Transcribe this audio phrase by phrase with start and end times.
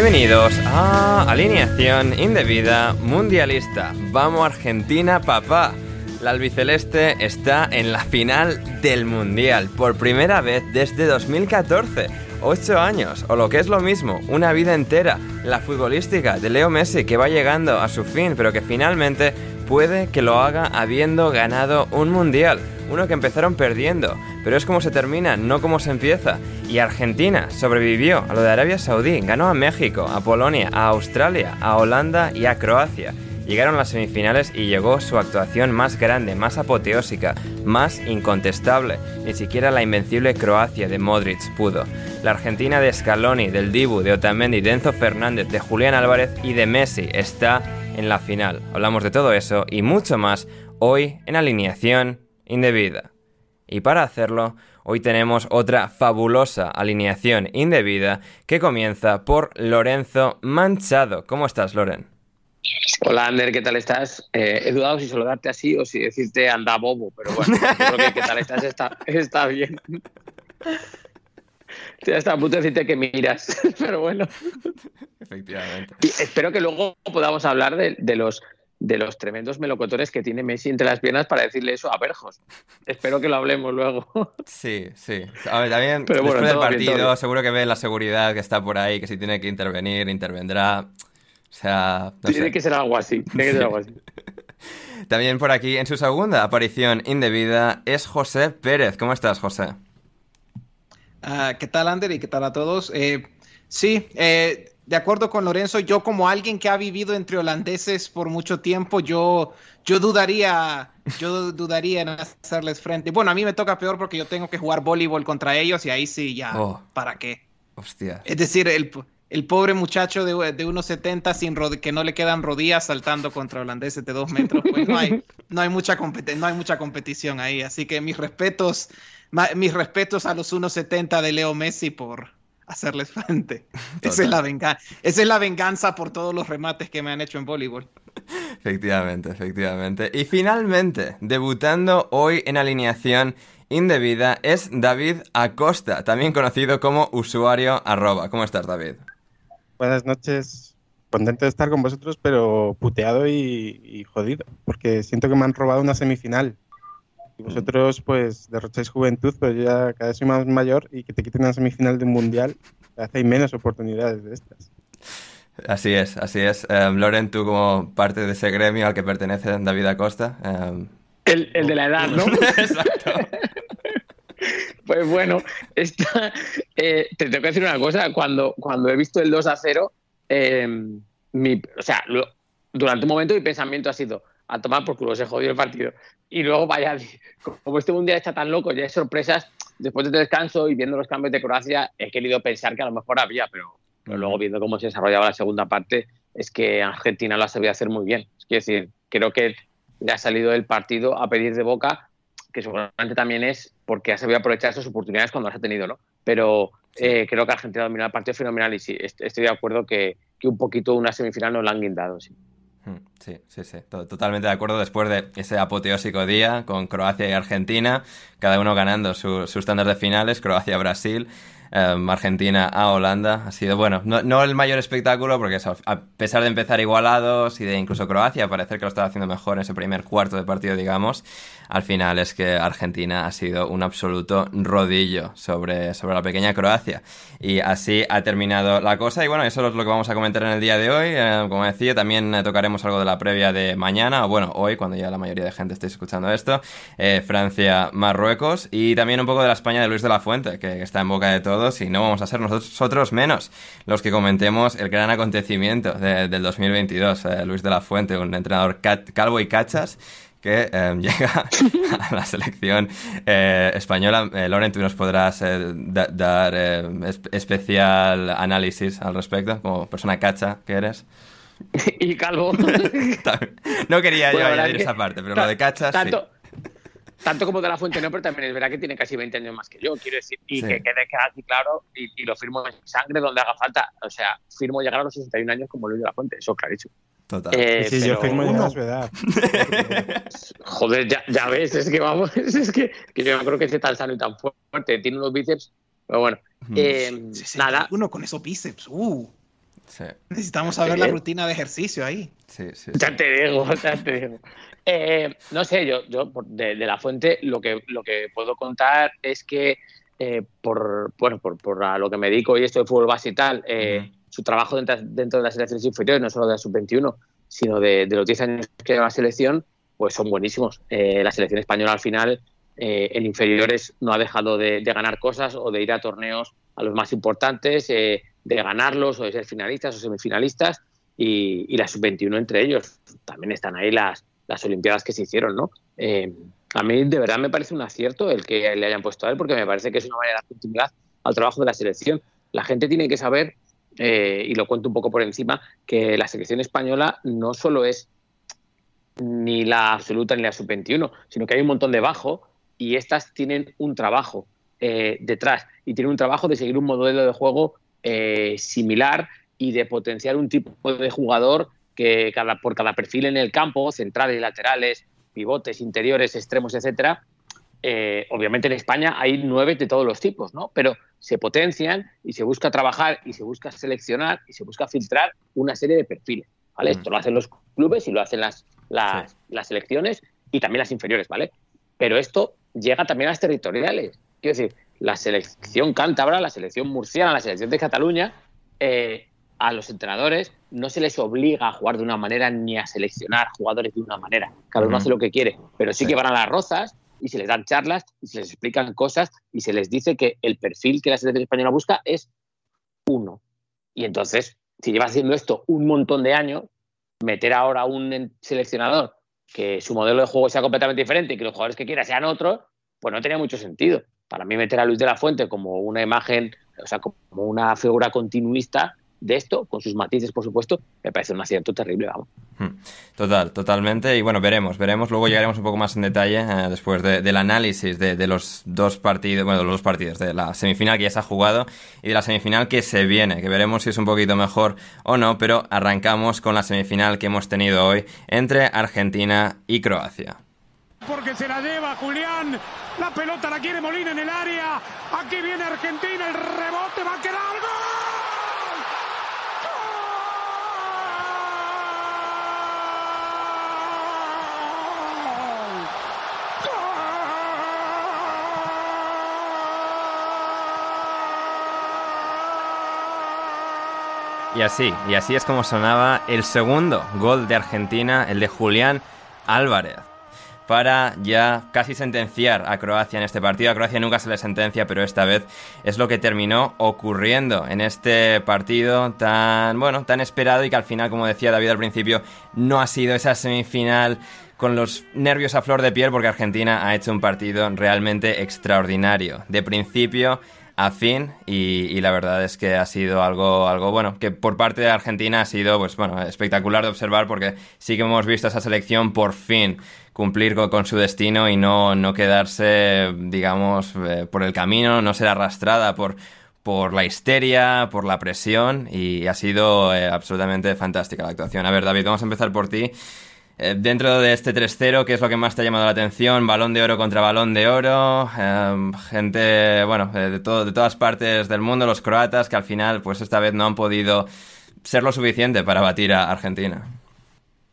[0.00, 3.92] Bienvenidos a Alineación Indebida Mundialista.
[4.12, 5.72] Vamos Argentina, papá.
[6.22, 12.06] La albiceleste está en la final del Mundial por primera vez desde 2014.
[12.42, 15.18] Ocho años, o lo que es lo mismo, una vida entera.
[15.42, 19.34] La futbolística de Leo Messi que va llegando a su fin, pero que finalmente
[19.66, 22.60] puede que lo haga habiendo ganado un Mundial.
[22.88, 24.16] Uno que empezaron perdiendo,
[24.48, 26.38] pero es como se termina, no como se empieza.
[26.70, 31.58] Y Argentina sobrevivió a lo de Arabia Saudí, ganó a México, a Polonia, a Australia,
[31.60, 33.12] a Holanda y a Croacia.
[33.46, 37.34] Llegaron las semifinales y llegó su actuación más grande, más apoteósica,
[37.66, 38.96] más incontestable.
[39.22, 41.84] Ni siquiera la invencible Croacia de Modric pudo.
[42.22, 46.54] La Argentina de Scaloni, del Dibu, de Otamendi, de Enzo Fernández, de Julián Álvarez y
[46.54, 47.62] de Messi está
[47.98, 48.62] en la final.
[48.72, 50.48] Hablamos de todo eso y mucho más
[50.78, 53.12] hoy en alineación indebida.
[53.68, 61.26] Y para hacerlo, hoy tenemos otra fabulosa alineación indebida que comienza por Lorenzo Manchado.
[61.26, 62.06] ¿Cómo estás, Loren?
[63.06, 64.28] Hola, Ander, ¿qué tal estás?
[64.32, 68.08] Eh, he dudado si saludarte así o si decirte anda bobo, pero bueno, yo creo
[68.08, 69.78] que qué tal estás está, está bien.
[71.98, 74.26] Estoy hasta a punto de decirte que miras, pero bueno.
[75.20, 75.94] Efectivamente.
[76.00, 78.42] Y espero que luego podamos hablar de, de los
[78.80, 82.40] de los tremendos melocotones que tiene Messi entre las piernas para decirle eso a Berjos.
[82.86, 84.06] Espero que lo hablemos luego.
[84.46, 85.22] Sí, sí.
[85.50, 87.16] A ver, también Pero bueno, después del todo bien, partido bien.
[87.16, 90.88] seguro que ve la seguridad que está por ahí, que si tiene que intervenir, intervendrá.
[91.50, 92.52] O sea, no Tiene sé.
[92.52, 93.22] que ser algo así.
[93.22, 93.94] Tiene que ser algo así.
[95.08, 98.96] También por aquí, en su segunda aparición indebida, es José Pérez.
[98.96, 99.74] ¿Cómo estás, José?
[101.22, 102.10] Ah, ¿Qué tal, Ander?
[102.12, 102.92] ¿Y qué tal a todos?
[102.94, 103.26] Eh,
[103.68, 108.30] sí, eh, de acuerdo con Lorenzo, yo como alguien que ha vivido entre holandeses por
[108.30, 109.52] mucho tiempo, yo,
[109.84, 113.10] yo dudaría, yo dudaría en hacerles frente.
[113.10, 115.90] Bueno, a mí me toca peor porque yo tengo que jugar voleibol contra ellos y
[115.90, 116.80] ahí sí ya, Oh.
[116.94, 117.46] ¿para qué?
[117.74, 118.22] Hostia.
[118.24, 118.90] Es decir, el,
[119.28, 123.60] el pobre muchacho de, de unos 70 sin que no le quedan rodillas saltando contra
[123.60, 127.60] holandeses de dos metros, pues no hay, no hay, mucha, no hay mucha competición ahí.
[127.60, 128.88] Así que mis respetos,
[129.54, 132.37] mis respetos a los 1.70 de Leo Messi por
[132.68, 133.66] hacerles frente.
[134.02, 137.20] Esa es, la venganza, esa es la venganza por todos los remates que me han
[137.20, 137.88] hecho en voleibol.
[138.58, 140.10] Efectivamente, efectivamente.
[140.12, 143.34] Y finalmente, debutando hoy en alineación
[143.68, 148.28] indebida, es David Acosta, también conocido como usuario arroba.
[148.30, 148.94] ¿Cómo estás, David?
[149.78, 150.76] Buenas noches.
[151.10, 155.54] Contento de estar con vosotros, pero puteado y, y jodido, porque siento que me han
[155.54, 156.56] robado una semifinal.
[157.38, 161.12] Y vosotros, pues, derrocháis juventud, pero yo ya cada vez soy más mayor y que
[161.12, 162.56] te quiten una semifinal de un mundial,
[162.96, 164.70] vez hay menos oportunidades de estas.
[165.66, 166.66] Así es, así es.
[166.68, 170.38] Eh, Loren, tú como parte de ese gremio al que pertenece David Acosta.
[170.44, 170.86] eh,
[171.26, 172.24] El, el de la edad, ¿no?
[172.56, 173.12] Exacto.
[174.86, 175.42] Pues bueno,
[175.74, 176.32] esta,
[176.76, 178.12] eh, te tengo que decir una cosa.
[178.12, 179.92] Cuando, cuando he visto el 2 a 0,
[180.28, 180.66] eh,
[181.32, 182.26] mi, o sea, lo-
[182.72, 185.92] durante un momento mi pensamiento ha sido a tomar por culo, se jodió el partido.
[186.28, 186.96] Y luego, vaya,
[187.64, 191.06] como este mundial está tan loco, ya hay sorpresas, después de descanso y viendo los
[191.06, 194.58] cambios de Croacia, he querido pensar que a lo mejor había, pero, pero luego viendo
[194.60, 198.26] cómo se desarrollaba la segunda parte, es que Argentina lo ha sabido hacer muy bien.
[198.48, 199.54] Es decir, creo que
[200.00, 202.08] le ha salido el partido a pedir de boca,
[202.52, 205.98] que seguramente también es porque ha sabido aprovechar esas oportunidades cuando las ha tenido, ¿no?
[206.24, 209.50] Pero eh, creo que Argentina ha dominado el partido fenomenal y sí, est- estoy de
[209.50, 212.34] acuerdo que, que un poquito una semifinal no la han guindado, sí.
[212.84, 214.78] Mm, Sí, sí, sí, to- totalmente de acuerdo.
[214.78, 218.04] Después de ese apoteósico día con Croacia y Argentina,
[218.38, 221.28] cada uno ganando su- sus tandas de finales, Croacia-Brasil,
[221.70, 226.42] em, Argentina a Holanda, ha sido, bueno, no, no el mayor espectáculo, porque a pesar
[226.42, 229.74] de empezar igualados y de incluso Croacia parecer que lo estaba haciendo mejor en ese
[229.74, 231.24] primer cuarto de partido, digamos,
[231.68, 237.02] al final es que Argentina ha sido un absoluto rodillo sobre, sobre la pequeña Croacia.
[237.40, 239.24] Y así ha terminado la cosa.
[239.24, 241.08] Y bueno, eso es lo que vamos a comentar en el día de hoy.
[241.10, 244.76] Eh, como decía, también eh, tocaremos algo de la previa de mañana, o bueno, hoy,
[244.76, 246.60] cuando ya la mayoría de gente estéis escuchando esto.
[246.96, 248.68] Eh, Francia-Marruecos.
[248.70, 251.08] Y también un poco de la España de Luis de la Fuente, que está en
[251.08, 251.57] boca de todos.
[251.80, 253.50] Y no vamos a ser nosotros menos
[253.86, 257.24] los que comentemos el gran acontecimiento de- del 2022.
[257.24, 259.98] Eh, Luis de la Fuente, un entrenador cat- calvo y cachas
[260.40, 261.48] que eh, llega
[262.08, 262.88] a la selección
[263.26, 264.30] eh, española.
[264.32, 270.58] Eh, Loren, tú nos podrás da- dar espe- especial análisis al respecto, como persona cacha
[270.66, 271.04] que eres.
[271.98, 272.52] y Calvo.
[273.88, 276.28] No quería yo añadir que esa parte, pero lo de cachas tanto,
[277.22, 279.54] tanto como de la fuente no, pero también es verdad que tiene casi 20 años
[279.54, 280.66] más que yo, quiero decir, y Sí.
[280.68, 283.90] que quede aquí claro, y, y lo firmo en sangre donde haga falta.
[284.02, 286.92] O sea, firmo llegar a los 61 años como Luis de la Fuente, eso clarísimo.
[286.96, 287.02] sí.
[287.28, 287.52] Total.
[287.54, 289.10] Eh, sí, yo firmo ya edad.
[290.64, 293.78] Joder, ya, ya ves, es que vamos, es que, que yo no creo que esté
[293.78, 295.72] tan sano y tan fuerte, tiene unos bíceps,
[296.06, 296.38] pero bueno.
[296.68, 296.74] Mm.
[296.76, 297.22] Eh,
[297.56, 298.88] nada, Uno con esos bíceps.
[298.88, 299.30] Uh,
[299.88, 301.10] Sí, necesitamos saber la Eh.
[301.10, 302.30] rutina de ejercicio ahí.
[302.46, 302.90] sí, sí.
[302.92, 302.98] sí.
[302.98, 304.38] Ya te digo, ya te digo.
[304.86, 309.12] Eh, no sé, yo, yo de, de la fuente lo que, lo que puedo contar
[309.22, 309.78] es que
[310.18, 313.28] eh, por, bueno, por, por a lo que me dedico y esto de fútbol base
[313.30, 316.58] y tal, eh, su trabajo dentro, dentro de las selecciones inferiores, no solo de la
[316.58, 317.14] sub-21,
[317.48, 319.64] sino de, de los 10 años que lleva la selección,
[319.96, 320.80] pues son buenísimos.
[320.90, 322.40] Eh, la selección española al final,
[322.76, 326.52] eh, en inferiores, no ha dejado de, de ganar cosas o de ir a torneos
[326.76, 330.80] a los más importantes, eh, de ganarlos o de ser finalistas o semifinalistas
[331.16, 332.98] y, y la sub-21 entre ellos.
[333.24, 335.70] También están ahí las, las Olimpiadas que se hicieron, ¿no?
[335.96, 336.32] Eh,
[336.74, 339.36] a mí de verdad me parece un acierto el que le hayan puesto a él
[339.36, 340.90] porque me parece que es una manera de continuidad
[341.24, 342.20] al trabajo de la selección.
[342.52, 343.54] La gente tiene que saber,
[343.98, 348.08] eh, y lo cuento un poco por encima, que la selección española no solo es
[349.20, 352.42] ni la absoluta ni la sub-21, sino que hay un montón de bajo
[352.78, 354.46] y estas tienen un trabajo
[354.80, 359.72] eh, detrás y tienen un trabajo de seguir un modelo de juego eh, similar y
[359.72, 364.40] de potenciar un tipo de jugador que cada, por cada perfil en el campo, centrales,
[364.40, 367.24] laterales, pivotes, interiores, extremos, etcétera,
[367.82, 370.70] eh, obviamente en España hay nueve de todos los tipos, ¿no?
[370.74, 375.32] Pero se potencian y se busca trabajar y se busca seleccionar y se busca filtrar
[375.54, 376.90] una serie de perfiles, ¿vale?
[376.90, 376.98] Mm.
[376.98, 380.92] Esto lo hacen los clubes y lo hacen las, las, las selecciones y también las
[380.92, 381.52] inferiores, ¿vale?
[381.96, 384.18] Pero esto llega también a las territoriales.
[384.40, 388.34] Quiero decir, la selección cántabra, la selección murciana, la selección de Cataluña,
[388.80, 389.28] eh,
[389.58, 393.48] a los entrenadores no se les obliga a jugar de una manera ni a seleccionar
[393.56, 394.52] jugadores de una manera.
[394.68, 396.10] Cada uno hace lo que quiere, pero sí, Sí.
[396.10, 399.30] que van a las rozas y se les dan charlas y se les explican cosas
[399.52, 402.30] y se les dice que el perfil que la selección española busca es
[403.08, 403.40] uno.
[403.94, 406.64] Y entonces, si lleva haciendo esto un montón de años,
[407.24, 409.14] meter ahora a un seleccionador
[409.52, 412.22] que su modelo de juego sea completamente diferente y que los jugadores que quiera sean
[412.22, 412.60] otros,
[413.00, 414.02] pues no tenía mucho sentido.
[414.28, 417.74] Para mí meter a Luis de la Fuente como una imagen, o sea, como una
[417.76, 422.28] figura continuista de esto, con sus matices, por supuesto, me parece un acierto terrible, vamos.
[422.56, 422.76] Hmm.
[423.16, 424.16] Total, totalmente.
[424.16, 425.10] Y bueno, veremos, veremos.
[425.10, 428.62] Luego llegaremos un poco más en detalle eh, después de- del análisis de, de los
[428.64, 431.66] dos partidos, bueno, de los dos partidos, de la semifinal que ya se ha jugado
[432.00, 435.16] y de la semifinal que se viene, que veremos si es un poquito mejor o
[435.16, 440.36] no, pero arrancamos con la semifinal que hemos tenido hoy entre Argentina y Croacia.
[441.08, 442.60] Porque se la lleva Julián.
[443.00, 444.80] La pelota la quiere Molina en el área.
[445.18, 447.68] Aquí viene Argentina, el rebote va a quedar gol.
[464.56, 469.00] Y así, y así es como sonaba el segundo gol de Argentina, el de Julián
[469.46, 470.17] Álvarez.
[470.68, 473.70] Para ya casi sentenciar a Croacia en este partido.
[473.70, 475.44] A Croacia nunca se le sentencia, pero esta vez
[475.82, 480.84] es lo que terminó ocurriendo en este partido tan, bueno, tan esperado y que al
[480.84, 482.22] final, como decía David al principio,
[482.52, 484.18] no ha sido esa semifinal
[484.58, 489.44] con los nervios a flor de piel porque Argentina ha hecho un partido realmente extraordinario.
[489.48, 490.38] De principio
[490.78, 494.82] a fin y, la verdad es que ha sido algo, algo bueno, que por parte
[494.82, 498.60] de Argentina ha sido pues bueno, espectacular de observar porque sí que hemos visto esa
[498.60, 499.78] selección por fin
[500.18, 505.28] cumplir con, su destino y no, no quedarse, digamos, eh, por el camino, no ser
[505.28, 506.16] arrastrada por,
[506.64, 511.66] por la histeria, por la presión y ha sido eh, absolutamente fantástica la actuación.
[511.66, 512.90] A ver, David, vamos a empezar por ti.
[513.58, 516.48] Eh, dentro de este 3-0, ¿qué es lo que más te ha llamado la atención?
[516.48, 521.46] Balón de oro contra balón de oro, em, gente, bueno, de, todo, de todas partes
[521.46, 524.26] del mundo, los croatas, que al final, pues esta vez no han podido
[524.82, 526.88] ser lo suficiente para batir a Argentina.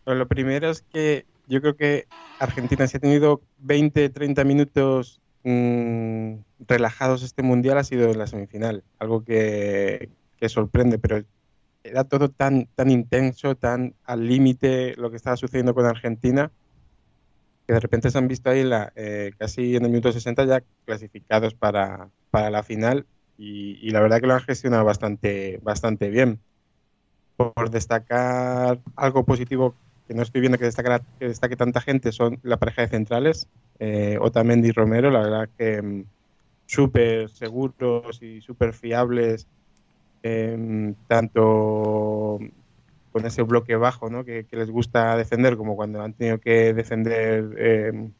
[0.05, 2.05] lo primero es que yo creo que
[2.39, 6.35] Argentina, si ha tenido 20, 30 minutos mm,
[6.67, 10.09] relajados este mundial, ha sido en la semifinal, algo que,
[10.47, 11.23] sorprende, pero
[11.83, 16.51] era todo tan, tan intenso, tan al límite lo que estaba sucediendo con Argentina,
[17.65, 20.63] que de repente se han visto ahí la, eh, casi en el minuto 60 ya
[20.85, 26.39] clasificados para, para la final y, la verdad que lo han gestionado bastante, bastante bien.
[27.35, 29.75] Por destacar algo positivo
[30.07, 33.47] que no estoy viendo que destaque, que destaque tanta gente son la pareja de centrales,
[33.79, 36.05] eh, Otamendi y Romero, la verdad que mm,
[36.65, 39.47] súper seguros y súper fiables
[40.27, 42.39] Em, tanto
[43.11, 44.25] con ese bloque bajo ¿no?
[44.25, 48.11] que, les gusta defender como cuando han tenido que defender em,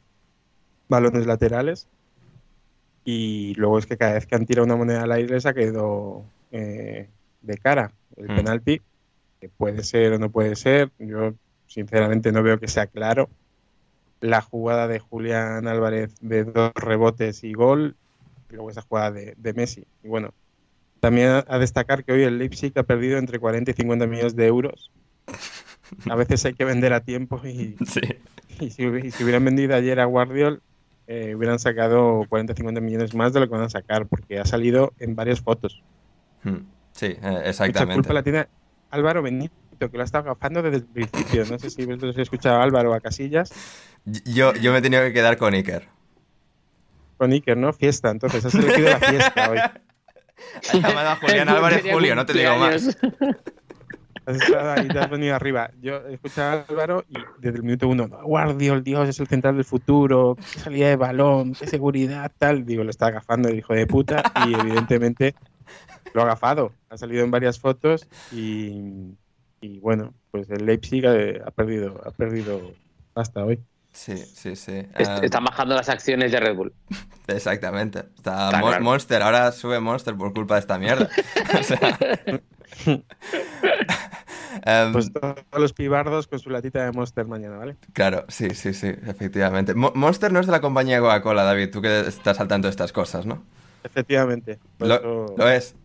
[0.88, 1.88] balones laterales.
[3.04, 5.54] Y luego es que cada vez que han tirado una moneda al aire les ha
[5.54, 7.08] quedado eh,
[7.42, 8.36] de cara el mm.
[8.36, 8.80] penalti,
[9.40, 10.92] que puede ser o no puede ser.
[11.00, 11.34] Yo
[11.66, 13.28] sinceramente no veo que sea claro.
[14.20, 17.96] La jugada de Julián Álvarez de dos rebotes y gol,
[18.50, 19.86] y luego esa jugada de, de Messi.
[20.02, 20.32] Y bueno,
[21.00, 24.46] también a destacar que hoy el Leipzig ha perdido entre 40 y 50 millones de
[24.46, 24.90] euros.
[26.10, 27.76] A veces hay que vender a tiempo y,
[28.60, 30.62] y, si, hubieran vendido ayer a Guardiol,
[31.06, 34.38] eh, hubieran sacado 40 o 50 millones más de lo que van a sacar, porque
[34.38, 35.82] ha salido en varias fotos.
[36.42, 36.66] Hmm.
[36.92, 37.94] Sí, eh, exactamente.
[37.94, 38.46] culpa la tiene
[38.90, 39.22] Álvaro
[39.76, 41.44] Benito, que lo ha estado agafando desde el principio.
[41.50, 43.52] No sé si vosotros habéis escuchado a Álvaro a Casillas.
[44.24, 45.88] Yo, yo me he tenido que quedar con Iker.
[47.18, 47.72] Con Iker, ¿no?
[47.72, 49.58] Fiesta, entonces has elegido la fiesta hoy.
[49.58, 52.96] Has llamado a Julián Álvarez Julio, no te digo más.
[54.26, 55.70] Has estado ahí, te has venido arriba.
[55.80, 59.54] Yo he escuchado a Álvaro y desde el minuto uno, Guardiol, Dios, es el central
[59.54, 62.66] del futuro, qué salida de balón, qué seguridad, tal.
[62.66, 65.34] Digo, lo está agafando el hijo de puta y evidentemente
[66.12, 66.72] lo ha agafado.
[66.90, 69.14] Ha salido en varias fotos y,
[69.60, 72.72] y bueno, pues el Leipzig ha, perdido, ha perdido
[73.14, 73.60] hasta hoy.
[73.92, 74.86] Sí, sí, sí.
[75.22, 76.72] Están bajando las acciones de Red Bull.
[77.26, 78.00] Exactamente.
[78.14, 81.08] Está, Monster, ahora sube Monster por culpa de esta mierda.
[84.64, 87.76] Em, pues todos los pibardos con su latita de Monster mañana, ¿vale?
[87.92, 89.74] Claro, sí, sí, sí, efectivamente.
[89.74, 92.92] Monster no es de la compañía Coca-Cola, David, tú que estás al tanto de estas
[92.92, 93.44] cosas, ¿no?
[93.84, 94.58] Efectivamente.
[94.78, 95.76] lo es.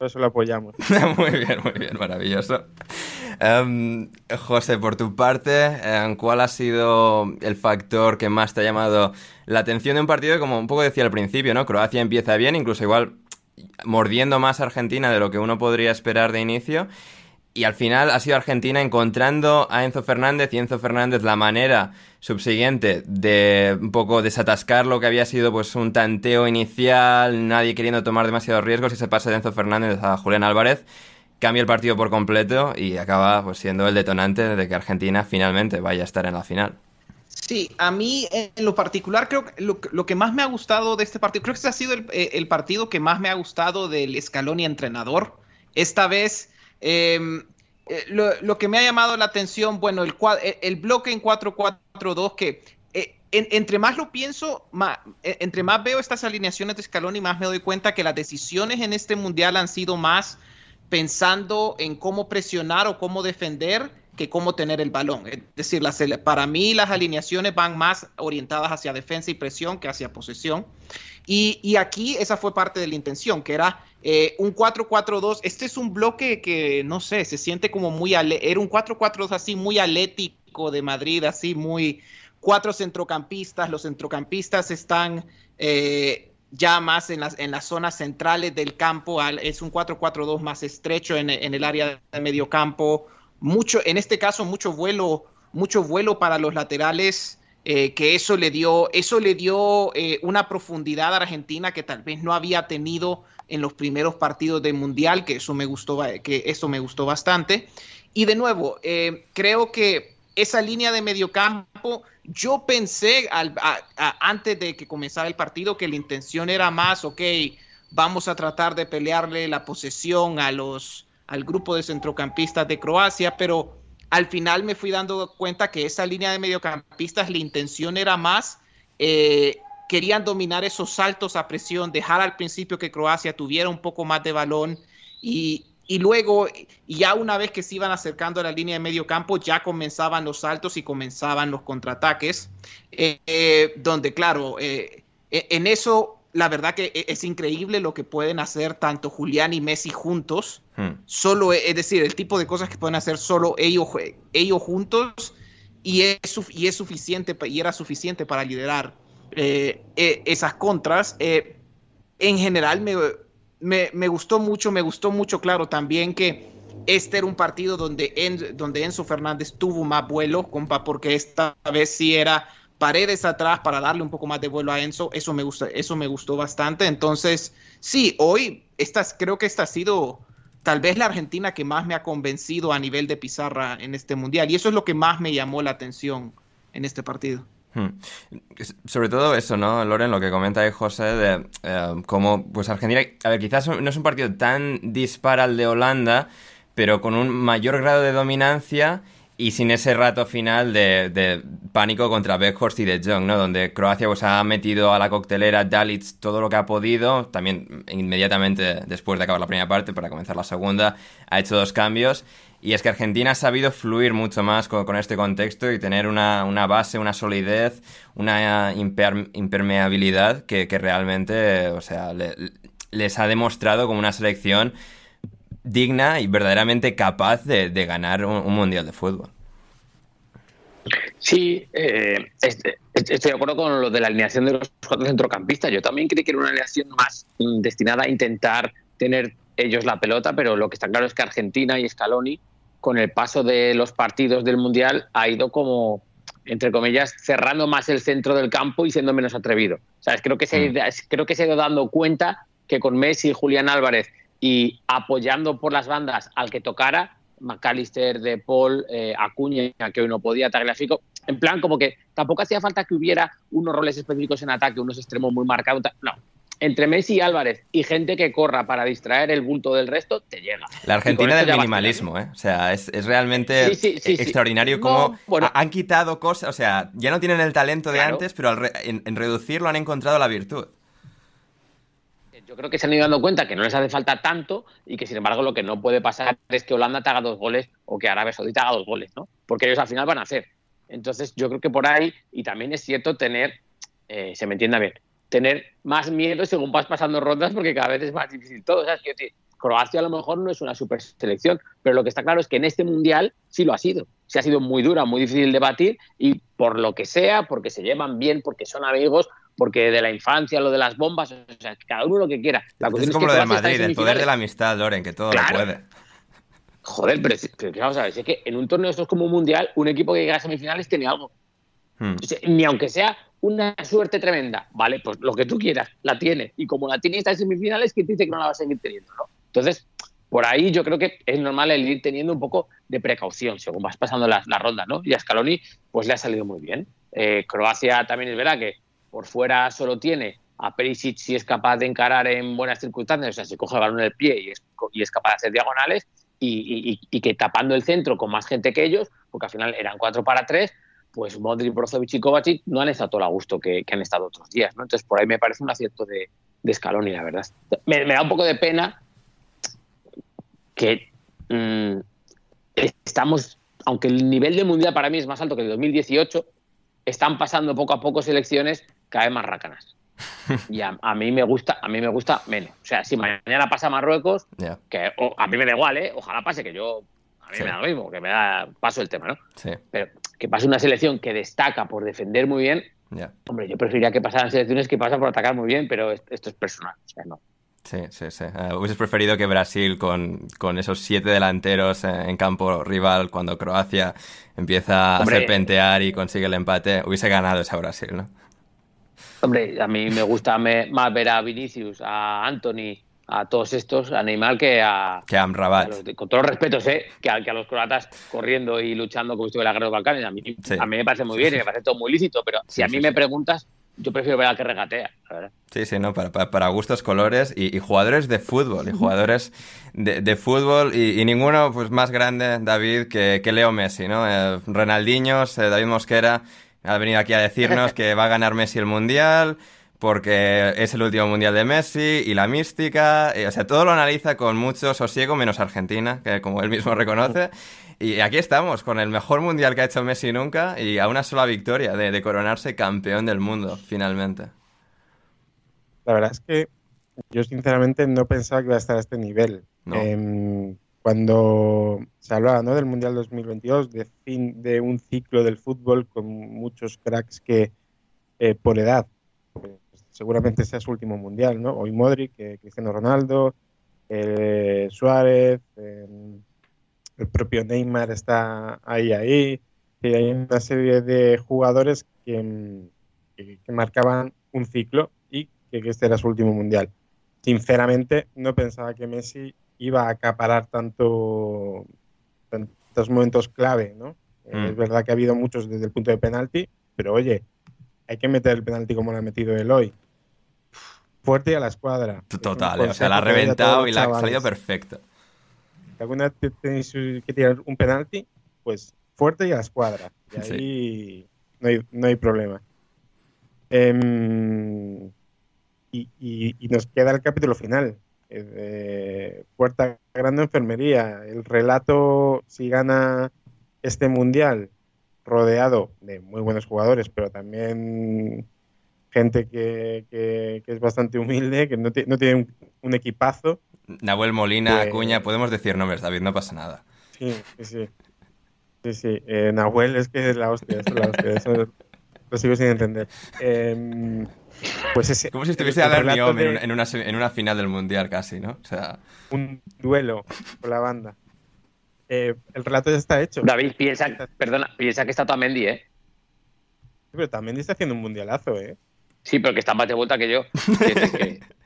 [0.00, 0.74] Por eso lo apoyamos.
[1.18, 2.64] muy bien, muy bien, maravilloso.
[3.38, 4.08] Em,
[4.46, 9.12] José, por tu parte, em, ¿cuál ha sido el factor que más te ha llamado
[9.44, 11.66] la atención de un partido como un poco decía al principio, ¿no?
[11.66, 13.16] Croacia empieza bien, incluso igual
[13.84, 16.88] mordiendo más a Argentina de lo que uno podría esperar de inicio.
[17.52, 21.92] Y al final ha sido Argentina encontrando a Enzo Fernández y Enzo Fernández la manera
[22.20, 28.04] subsiguiente de un poco desatascar lo que había sido pues un tanteo inicial, nadie queriendo
[28.04, 30.84] tomar demasiados riesgos y se pasa de Enzo Fernández a Julián Álvarez,
[31.40, 35.80] cambia el partido por completo y acaba pues siendo el detonante de que Argentina finalmente
[35.80, 36.78] vaya a estar en la final.
[37.30, 41.04] Sí, a mí en lo particular creo que lo, que más me ha gustado de
[41.04, 43.88] este partido, creo que este ha sido el, eh, partido que más me ha gustado
[43.88, 45.36] del Scaloni entrenador.
[45.74, 46.50] Esta vez
[46.80, 47.44] eh,
[48.08, 50.14] lo, que me ha llamado la atención, bueno, el,
[50.62, 52.62] el bloque en 4-4-2 que
[53.32, 54.66] eh, entre más lo pienso,
[55.22, 58.80] eh, entre más veo estas alineaciones de Scaloni, más me doy cuenta que las decisiones
[58.80, 60.38] en este mundial han sido más
[60.88, 65.26] pensando en cómo presionar o cómo defender que cómo tener el balón.
[65.26, 65.82] Es decir,
[66.22, 70.66] para mí las alineaciones van más orientadas hacia defensa y presión que hacia posesión.
[71.26, 75.40] Y, aquí esa fue parte de la intención, que era eh, un 4-4-2.
[75.42, 78.12] Este es un bloque que, no sé, se siente como muy...
[78.12, 82.02] Era un 4-4-2 así muy atlético de Madrid, así muy...
[82.40, 85.24] Cuatro centrocampistas, los centrocampistas están...
[85.56, 90.62] Eh, ya más en las, en las zonas centrales del campo, es un 4-4-2 más
[90.64, 93.06] estrecho en, en, el área de medio campo,
[93.40, 98.50] mucho, en este caso mucho vuelo, mucho vuelo para los laterales eh, que eso le
[98.50, 103.24] dio, eso le dio eh, una profundidad a Argentina que tal vez no había tenido
[103.48, 107.68] en los primeros partidos del Mundial, que eso me gustó, que eso me gustó bastante.
[108.14, 113.28] Y de nuevo, eh, creo que esa línea de mediocampo, yo pensé
[114.20, 117.20] antes de que comenzara el partido que la intención era más, ok,
[117.90, 123.36] vamos a tratar de pelearle la posesión a los, al grupo de centrocampistas de Croacia,
[123.36, 123.78] pero
[124.10, 128.58] al final me fui dando cuenta que esa línea de mediocampistas, la intención era más,
[128.98, 129.58] eh,
[129.88, 134.24] querían dominar esos saltos a presión, dejar al principio que Croacia tuviera un poco más
[134.24, 134.76] de balón
[135.22, 136.48] y, y luego,
[136.88, 140.24] ya una vez que se iban acercando a la línea de medio campo, ya comenzaban
[140.24, 142.50] los saltos y comenzaban los contraataques,
[142.90, 148.38] eh, eh, donde claro, en eso la verdad que e-, es increíble lo que pueden
[148.38, 150.62] hacer tanto Julián y Messi juntos.
[150.76, 150.92] Hmm.
[151.06, 153.88] Solo, es decir, el tipo de cosas que pueden hacer solo ellos,
[154.32, 155.34] ellos juntos
[155.82, 156.18] y es,
[156.50, 158.94] y es suficiente y era suficiente para liderar
[159.32, 161.16] eh, e-, esas contras.
[161.18, 161.56] Eh,
[162.18, 166.50] en general me, me, gustó mucho, me gustó mucho, claro, también que
[166.86, 171.90] este era un partido donde, donde Enzo Fernández tuvo más vuelo, compa, porque esta vez
[171.90, 172.48] sí era
[172.80, 175.96] paredes atrás para darle un poco más de vuelo a Enzo, eso me gusta, eso
[175.96, 176.86] me gustó bastante.
[176.86, 180.20] Entonces, sí, hoy estas, creo que esta ha sido
[180.62, 184.16] tal vez la Argentina que más me ha convencido a nivel de pizarra en este
[184.16, 184.50] mundial.
[184.50, 186.32] Y eso es lo que más me llamó la atención
[186.72, 187.44] en este partido.
[187.74, 188.00] Hmm.
[188.86, 190.10] Sobre todo eso, ¿no, Loren?
[190.10, 193.96] Lo que comenta ahí José de eh, cómo, pues Argentina, a ver, quizás no es
[193.96, 196.28] un partido tan dispar al de Holanda,
[196.74, 199.02] pero con un mayor grado de dominancia
[199.40, 201.42] y sin ese rato final de,
[201.72, 203.38] pánico contra Beckhorst y De Jong, ¿no?
[203.38, 207.84] Donde Croacia pues, ha metido a la coctelera Dalic todo lo que ha podido, también
[207.90, 210.96] inmediatamente después de acabar la primera parte, para comenzar la segunda,
[211.30, 212.26] ha hecho dos cambios.
[212.60, 216.66] Y es que Argentina ha sabido fluir mucho más con, este contexto y tener una,
[216.66, 217.82] base, una solidez,
[218.14, 222.12] una impermeabilidad que, realmente, o sea,
[222.90, 224.74] les ha demostrado como una selección
[225.62, 229.28] digna y verdaderamente capaz de, ganar un, mundial de fútbol.
[231.18, 235.70] Sí, eh, estoy de acuerdo con lo de la alineación de los cuatro centrocampistas.
[235.70, 240.34] Yo también creí que era una alineación más destinada a intentar tener ellos la pelota,
[240.34, 242.40] pero lo que está claro es que Argentina y Scaloni,
[242.80, 246.02] con el paso de los partidos del Mundial, ha ido como,
[246.46, 249.78] entre comillas, cerrando más el centro del campo y siendo menos atrevido.
[250.00, 250.22] ¿Sabes?
[250.22, 250.74] Creo, que se, mm.
[251.08, 254.08] creo que se ha ido dando cuenta que con Messi y Julián Álvarez
[254.40, 260.08] y apoyando por las bandas al que tocara, McAllister, De Paul, eh, Acuña, que hoy
[260.08, 264.42] no podía, Tagliafico, en plan como que tampoco hacía falta que hubiera unos roles específicos
[264.42, 266.12] en ataque, unos extremos muy marcados, no.
[266.62, 270.42] Entre Messi y Álvarez y gente que corra para distraer el bulto del resto, te
[270.42, 270.66] llega.
[270.84, 272.28] La Argentina del minimalismo, ¿eh?
[272.32, 275.18] O sea, es, realmente extraordinario cómo
[275.54, 279.70] han quitado cosas, o sea, ya no tienen el talento de antes, pero en reducirlo
[279.70, 280.66] han encontrado la virtud
[282.50, 284.96] yo creo que se han ido dando cuenta que no les hace falta tanto y
[284.96, 287.70] que sin embargo lo que no puede pasar es que Holanda te haga dos goles
[287.84, 289.28] o que Arabia Saudita haga dos goles, ¿no?
[289.46, 290.46] Porque ellos al final van a hacer.
[290.88, 293.60] Entonces yo creo que por ahí, y también es cierto tener,
[294.08, 294.94] eh, se me entienda bien,
[295.28, 298.84] tener más miedo según vas pasando rondas porque cada vez es más difícil todo.
[298.84, 299.00] ¿sabes?
[299.56, 302.48] Croacia a lo mejor no es una super selección, pero lo que está claro es
[302.48, 304.08] que en este mundial sí lo ha sido.
[304.26, 307.70] Sí ha sido muy dura, muy difícil de batir y por lo que sea, porque
[307.70, 309.28] se llevan bien, porque son amigos,
[309.60, 312.64] porque de la infancia, lo de las bombas, o sea, cada uno lo que quiera.
[312.78, 315.40] La es como lo de Madrid, el poder de la amistad, Loren, que todo lo
[315.52, 315.80] puede.
[316.80, 317.36] Joder, pero,
[317.78, 320.14] vamos a ver, es que en un torneo esto es como un mundial, un equipo
[320.14, 321.30] que llega a semifinales tiene algo.
[321.98, 322.16] Hmm.
[322.46, 326.54] ni aunque sea una suerte tremenda, vale, pues lo que tú quieras, la tiene.
[326.56, 328.54] Y como la tiene está en semifinales, ¿quién te dice que no la va a
[328.54, 329.12] seguir teniendo?
[329.12, 329.24] ¿no?
[329.44, 329.86] Entonces,
[330.30, 333.82] por ahí yo creo que es normal el ir teniendo un poco de precaución según
[333.82, 335.02] vas pasando la, ronda, ¿no?
[335.04, 336.86] Y a Scaloni, pues le ha salido muy bien.
[337.12, 338.76] Eh, Croacia también es verdad que
[339.10, 343.32] por fuera solo tiene a Perisic si es capaz de encarar en buenas circunstancias, o
[343.32, 345.52] sea, si coge el balón en el pie y es, y es capaz de hacer
[345.52, 346.06] diagonales,
[346.40, 350.24] y, que tapando el centro con más gente que ellos, porque al final eran 4
[350.24, 350.72] para 3,
[351.12, 354.48] pues Modric, Brozovic y Kovacic no han estado todo a gusto que, han estado otros
[354.50, 354.72] días.
[354.72, 356.30] Entonces por ahí me parece un acierto de,
[356.62, 357.46] de Scaloni, la verdad.
[357.86, 359.02] Me, da un poco de pena
[360.74, 361.10] que
[361.48, 362.00] mm,
[362.74, 366.46] estamos, aunque el nivel de mundial para mí es más alto que el 2018,
[367.04, 369.96] están pasando poco a poco selecciones cada vez más rácanas.
[370.68, 372.70] Y a, mí me gusta, a mí me gusta menos.
[372.70, 374.46] O sea, si mañana pasa Marruecos,
[374.88, 376.12] que a mí me da igual, ¿eh?
[376.14, 377.02] Ojalá pase, que yo
[377.40, 379.38] a mí me da lo mismo, que me da paso el tema, ¿no?
[379.56, 379.70] Sí.
[379.90, 382.84] Pero que pase una selección que destaca por defender muy bien.
[383.48, 386.54] Hombre, yo preferiría que pasaran selecciones que pasan por atacar muy bien, pero esto es
[386.54, 386.94] personal.
[387.04, 387.40] O sea, no.
[387.82, 388.44] Sí, sí, sí.
[388.44, 394.14] Uh, hubieses preferido que Brasil con, con esos siete delanteros en campo rival cuando Croacia
[394.56, 398.28] empieza Hombre, a serpentear y consigue el empate, hubiese ganado ese Brasil, ¿no?
[399.42, 404.22] Hombre, a mí me gusta más ver a Vinicius, a Anthony, a todos estos, a
[404.22, 405.22] Neymar, que a.
[405.26, 406.14] Que a Amrabat.
[406.14, 407.06] con todos los respetos, ¿eh?
[407.20, 409.90] Que a, que a, los croatas corriendo y luchando como si estuviera la guerra de
[409.90, 410.24] los Balcanes.
[410.24, 410.74] A mí, sí.
[410.78, 412.86] a mí me parece muy bien y me parece todo muy lícito, pero si a
[412.86, 415.50] mí sí, me preguntas, yo prefiero ver al que regatea, la verdad.
[415.70, 419.52] Sí, sí, no, para, para, para gustos, colores y, y, jugadores de fútbol, y jugadores
[419.92, 424.28] de, de fútbol, y, y, ninguno pues más grande, David, que, que Leo Messi, ¿no?
[424.28, 426.42] Eh, Renaldiños, eh, David Mosquera
[426.82, 429.58] ha venido aquí a decirnos que va a ganar Messi el Mundial
[430.00, 433.92] porque es el último mundial de Messi y la mística, y, o sea, todo lo
[433.92, 437.50] analiza con mucho sosiego, menos Argentina, que como él mismo reconoce.
[437.98, 441.22] Y aquí estamos, con el mejor mundial que ha hecho Messi nunca y a una
[441.22, 444.44] sola victoria de, de coronarse campeón del mundo, finalmente.
[446.06, 446.68] La verdad es que
[447.28, 449.66] yo sinceramente no pensaba que iba a estar a este nivel.
[449.84, 449.96] No.
[449.96, 452.74] Eh, cuando se hablaba ¿no?
[452.74, 457.72] del Mundial 2022, de fin de un ciclo del fútbol con muchos cracks que
[458.38, 459.06] eh, por edad
[459.52, 459.72] pues,
[460.10, 461.72] seguramente sea su último mundial, ¿no?
[461.72, 463.54] Hoy Modric, eh, Cristiano Ronaldo,
[464.08, 466.06] eh, Suárez, eh,
[467.16, 469.60] el propio Neymar está ahí, ahí.
[470.02, 472.82] Y hay una serie de jugadores que,
[473.36, 476.90] que, que marcaban un ciclo y que, este era su último mundial.
[477.42, 481.84] Sinceramente, no pensaba que Messi iba a acaparar tanto,
[482.48, 484.14] tantos momentos clave, ¿no?
[484.44, 484.66] Mm.
[484.66, 487.42] Es verdad que ha habido muchos desde el punto de penalti, pero oye,
[488.06, 489.92] hay que meter el penalti como lo ha metido él hoy
[491.22, 492.24] fuerte y a la escuadra.
[492.40, 495.00] Total, o sea, la ha reventado y la ha salido perfecto.
[495.96, 498.26] Si alguna vez tenéis que tirar un penalti,
[498.62, 500.10] pues fuerte y a la escuadra.
[500.32, 501.26] Y ahí sí.
[501.60, 502.62] no, hay, no hay problema.
[503.68, 505.10] Eh,
[505.92, 507.96] y, y, y, nos queda el capítulo final.
[509.56, 511.22] Puerta Grande Enfermería.
[511.26, 513.32] El relato, si gana
[513.82, 514.70] este mundial,
[515.24, 518.46] rodeado de muy buenos jugadores, pero también
[519.10, 523.60] gente que, que, que, es bastante humilde, que no, no tiene un, un, equipazo.
[524.02, 524.88] Nahuel Molina, pues...
[524.88, 526.84] Acuña, podemos decir nombres, David, no pasa nada.
[527.18, 527.88] Sí, sí, sí.
[528.82, 529.22] Sí, sí.
[529.26, 531.32] Eh, Nahuel es que es la hostia, es la hostia.
[531.32, 531.68] Eso
[532.30, 533.08] lo sigo sin entender.
[533.40, 534.26] Eh,
[534.94, 535.96] pues ese, Como si estuviese a de...
[535.98, 538.58] en, en, una, en una final del Mundial casi, ¿no?
[538.62, 538.98] O sea...
[539.30, 540.24] Un duelo
[540.60, 541.16] con la banda.
[542.08, 543.42] Eh, el relato ya está hecho.
[543.44, 545.84] David, piensa, perdona, piensa que está Tamendi, ¿eh?
[547.12, 548.76] Pero Tamendi está haciendo un mundialazo, ¿eh?
[549.22, 550.44] Sí, pero que está más de vuelta que yo.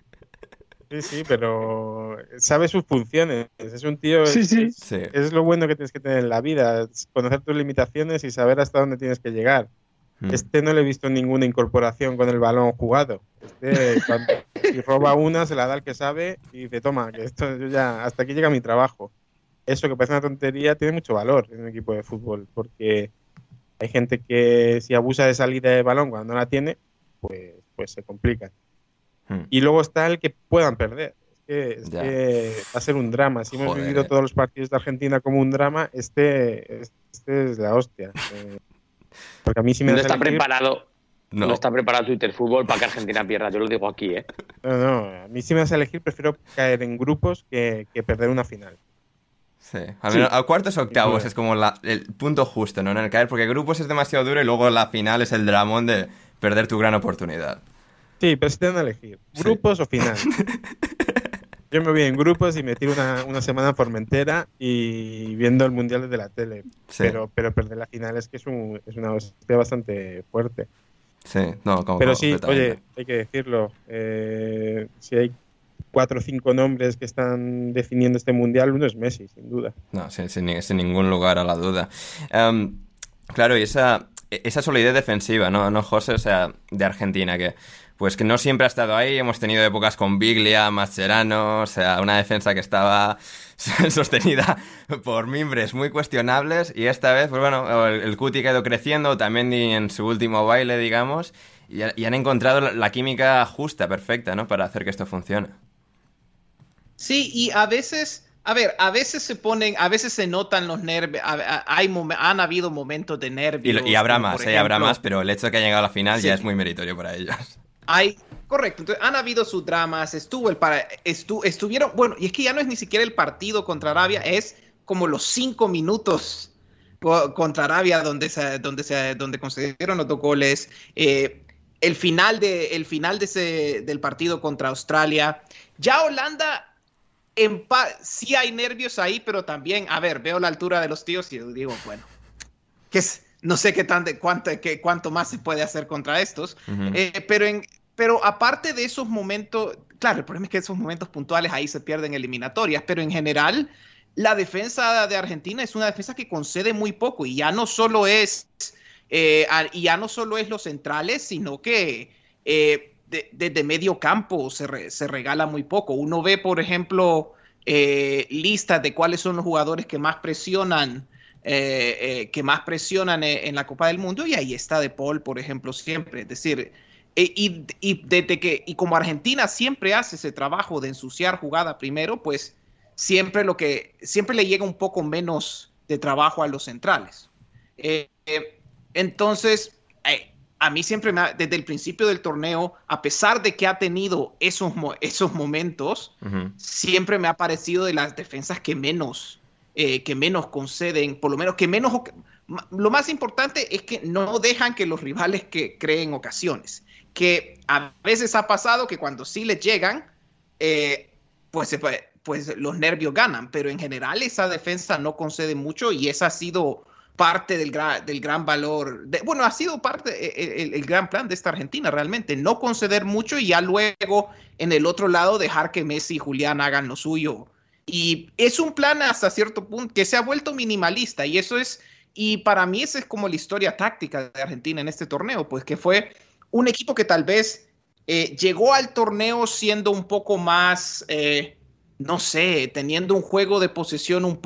[0.90, 3.48] Sí, sí, pero sabe sus funciones.
[3.58, 4.26] Es un tío.
[4.26, 4.64] Sí, sí.
[4.64, 4.98] Es, sí.
[5.12, 8.60] es, lo bueno que tienes que tener en la vida: conocer tus limitaciones y saber
[8.60, 9.68] hasta dónde tienes que llegar.
[10.24, 10.34] Mm.
[10.34, 13.20] Este no le he visto ninguna incorporación con el balón jugado.
[13.60, 14.32] Este, cuando,
[14.62, 17.68] si roba una, se la da al que sabe y dice: Toma, que esto yo
[17.68, 18.04] ya.
[18.04, 19.10] Hasta aquí llega mi trabajo.
[19.66, 23.10] Eso que parece una tontería tiene mucho valor en un equipo de fútbol porque
[23.78, 26.78] hay gente que si abusa de salida de balón cuando no la tiene,
[27.20, 28.52] pues, pues se complica.
[29.28, 29.44] Hmm.
[29.50, 31.14] Y luego está el que puedan perder.
[31.46, 33.44] Es, que, que, va a ser un drama.
[33.44, 33.82] Si hemos Joder.
[33.82, 36.82] vivido todos los partidos de Argentina como un drama, este,
[37.12, 38.12] este es la hostia.
[39.42, 40.38] Porque a mí sí me no está elegir...
[40.38, 40.86] preparado.
[41.30, 41.48] No.
[41.48, 41.54] no.
[41.54, 44.24] está preparado Twitter Fútbol para que Argentina pierda, yo lo digo aquí, ¿eh?
[44.62, 48.04] No, no, a mí si me vas a elegir prefiero caer en grupos que, que
[48.04, 48.76] perder una final.
[49.58, 50.36] Sí, al, menos, sí.
[50.36, 51.28] a cuartos octavos sí.
[51.28, 52.92] es como la, el punto justo, ¿no?
[52.92, 55.86] En el caer, porque grupos es demasiado duro y luego la final es el dramón
[55.86, 56.06] de
[56.38, 57.62] perder tu gran oportunidad.
[58.20, 59.82] Sí, pero si te dan a elegir, grupos sí.
[59.82, 60.16] o final.
[61.74, 65.64] Yo me voy en grupos y me tiro una, una, semana en Formentera y viendo
[65.64, 66.62] el Mundial desde la tele.
[66.86, 67.02] Sí.
[67.02, 70.68] Pero, pero perder la final es que es, un, es una hostia bastante fuerte.
[71.24, 73.72] Sí, no, como Pero sí, oye, hay que decirlo.
[73.88, 75.32] Eh, si hay
[75.90, 79.72] cuatro o cinco nombres que están definiendo este mundial, uno es Messi, sin duda.
[79.90, 81.88] No, sin, sin, sin ningún lugar a la duda.
[82.32, 82.76] Um,
[83.26, 86.12] claro, y esa, esa solidez defensiva, ¿no, no José?
[86.12, 87.56] O sea, de Argentina, que
[87.96, 89.16] pues que no siempre ha estado ahí.
[89.18, 93.18] Hemos tenido épocas con Biglia, Mascherano, o sea, una defensa que estaba
[93.90, 94.58] sostenida
[95.04, 96.72] por mimbres muy cuestionables.
[96.74, 100.44] Y esta vez, pues bueno, el, el Cuti ha ido creciendo, también en su último
[100.46, 101.32] baile, digamos,
[101.68, 104.48] y, y han encontrado la, la química justa, perfecta, ¿no?
[104.48, 105.48] Para hacer que esto funcione.
[106.96, 110.80] Sí, y a veces, a ver, a veces se ponen, a veces se notan los
[110.80, 113.82] nervios, hay, han habido momentos de nervios.
[113.84, 115.84] Y, y habrá más, ejemplo, eh, habrá más, pero el hecho de que hayan llegado
[115.84, 116.26] a la final sí.
[116.26, 117.36] ya es muy meritorio para ellos.
[117.86, 122.32] Hay, correcto, entonces han habido sus dramas, estuvo el para, estu, estuvieron, bueno, y es
[122.32, 126.50] que ya no es ni siquiera el partido contra Arabia, es como los cinco minutos
[127.34, 130.70] contra Arabia donde se, donde se, donde concedieron los dos goles.
[130.96, 131.44] Eh,
[131.80, 135.42] el final, de, el final de ese, del partido contra Australia.
[135.76, 136.74] Ya Holanda,
[137.36, 137.66] en
[138.02, 141.38] sí hay nervios ahí, pero también, a ver, veo la altura de los tíos y
[141.38, 142.02] digo, bueno,
[142.90, 146.20] que es, no sé qué tan de cuánto, qué, cuánto más se puede hacer contra
[146.20, 146.56] estos,
[146.94, 147.62] eh, pero, en,
[147.94, 151.80] pero aparte de esos momentos, claro, el problema es que esos momentos puntuales ahí se
[151.80, 153.70] pierden eliminatorias, pero en general
[154.16, 158.06] la defensa de Argentina es una defensa que concede muy poco y ya no solo
[158.06, 158.48] es,
[159.10, 162.12] eh, ya no solo es los centrales, sino que
[162.44, 162.94] eh,
[163.32, 165.92] desde medio campo se, se, regala muy poco.
[165.94, 167.34] Uno ve, por ejemplo,
[167.66, 171.06] eh, listas de cuáles son los jugadores que más presionan.
[171.44, 175.72] Que más presionan en la Copa del Mundo y ahí está De Paul, por ejemplo,
[175.72, 176.22] siempre.
[176.22, 176.72] Es decir,
[177.14, 182.22] y, y, desde que, y como Argentina siempre hace ese trabajo de ensuciar jugada primero,
[182.22, 182.56] pues
[182.94, 187.28] siempre lo que siempre le llega un poco menos de trabajo a los centrales.
[187.76, 188.60] Eh, eh,
[188.94, 193.66] entonces, eh, a mí siempre me desde el principio del torneo, a pesar de que
[193.66, 196.16] ha tenido esos, esos momentos,
[196.56, 199.40] siempre me ha parecido de las defensas que menos,
[199.74, 201.92] que menos conceden, por lo menos que menos,
[202.70, 207.92] lo más importante es que no dejan que los rivales que creen ocasiones, que a
[208.04, 210.04] veces ha pasado que cuando sí les llegan,
[211.50, 215.92] pues se puede pues los nervios ganan, pero en general esa defensa no concede mucho
[215.92, 216.84] y esa ha sido
[217.16, 221.34] parte del, gran valor, bueno, ha sido parte, e, e, el, el, gran plan de
[221.34, 225.84] esta Argentina realmente, no conceder mucho y ya luego en el otro lado dejar que
[225.84, 227.46] Messi y Julián hagan lo suyo.
[227.86, 231.80] Y es un plan hasta cierto punto que se ha vuelto minimalista y eso es,
[232.14, 235.64] y para mí esa es como la historia táctica de Argentina en este torneo, pues
[235.64, 236.14] que fue
[236.50, 237.68] un equipo que tal vez
[238.06, 241.04] eh, llegó al torneo siendo un poco más...
[241.08, 241.58] Eh,
[241.98, 244.40] no sé, teniendo un juego de posesión un,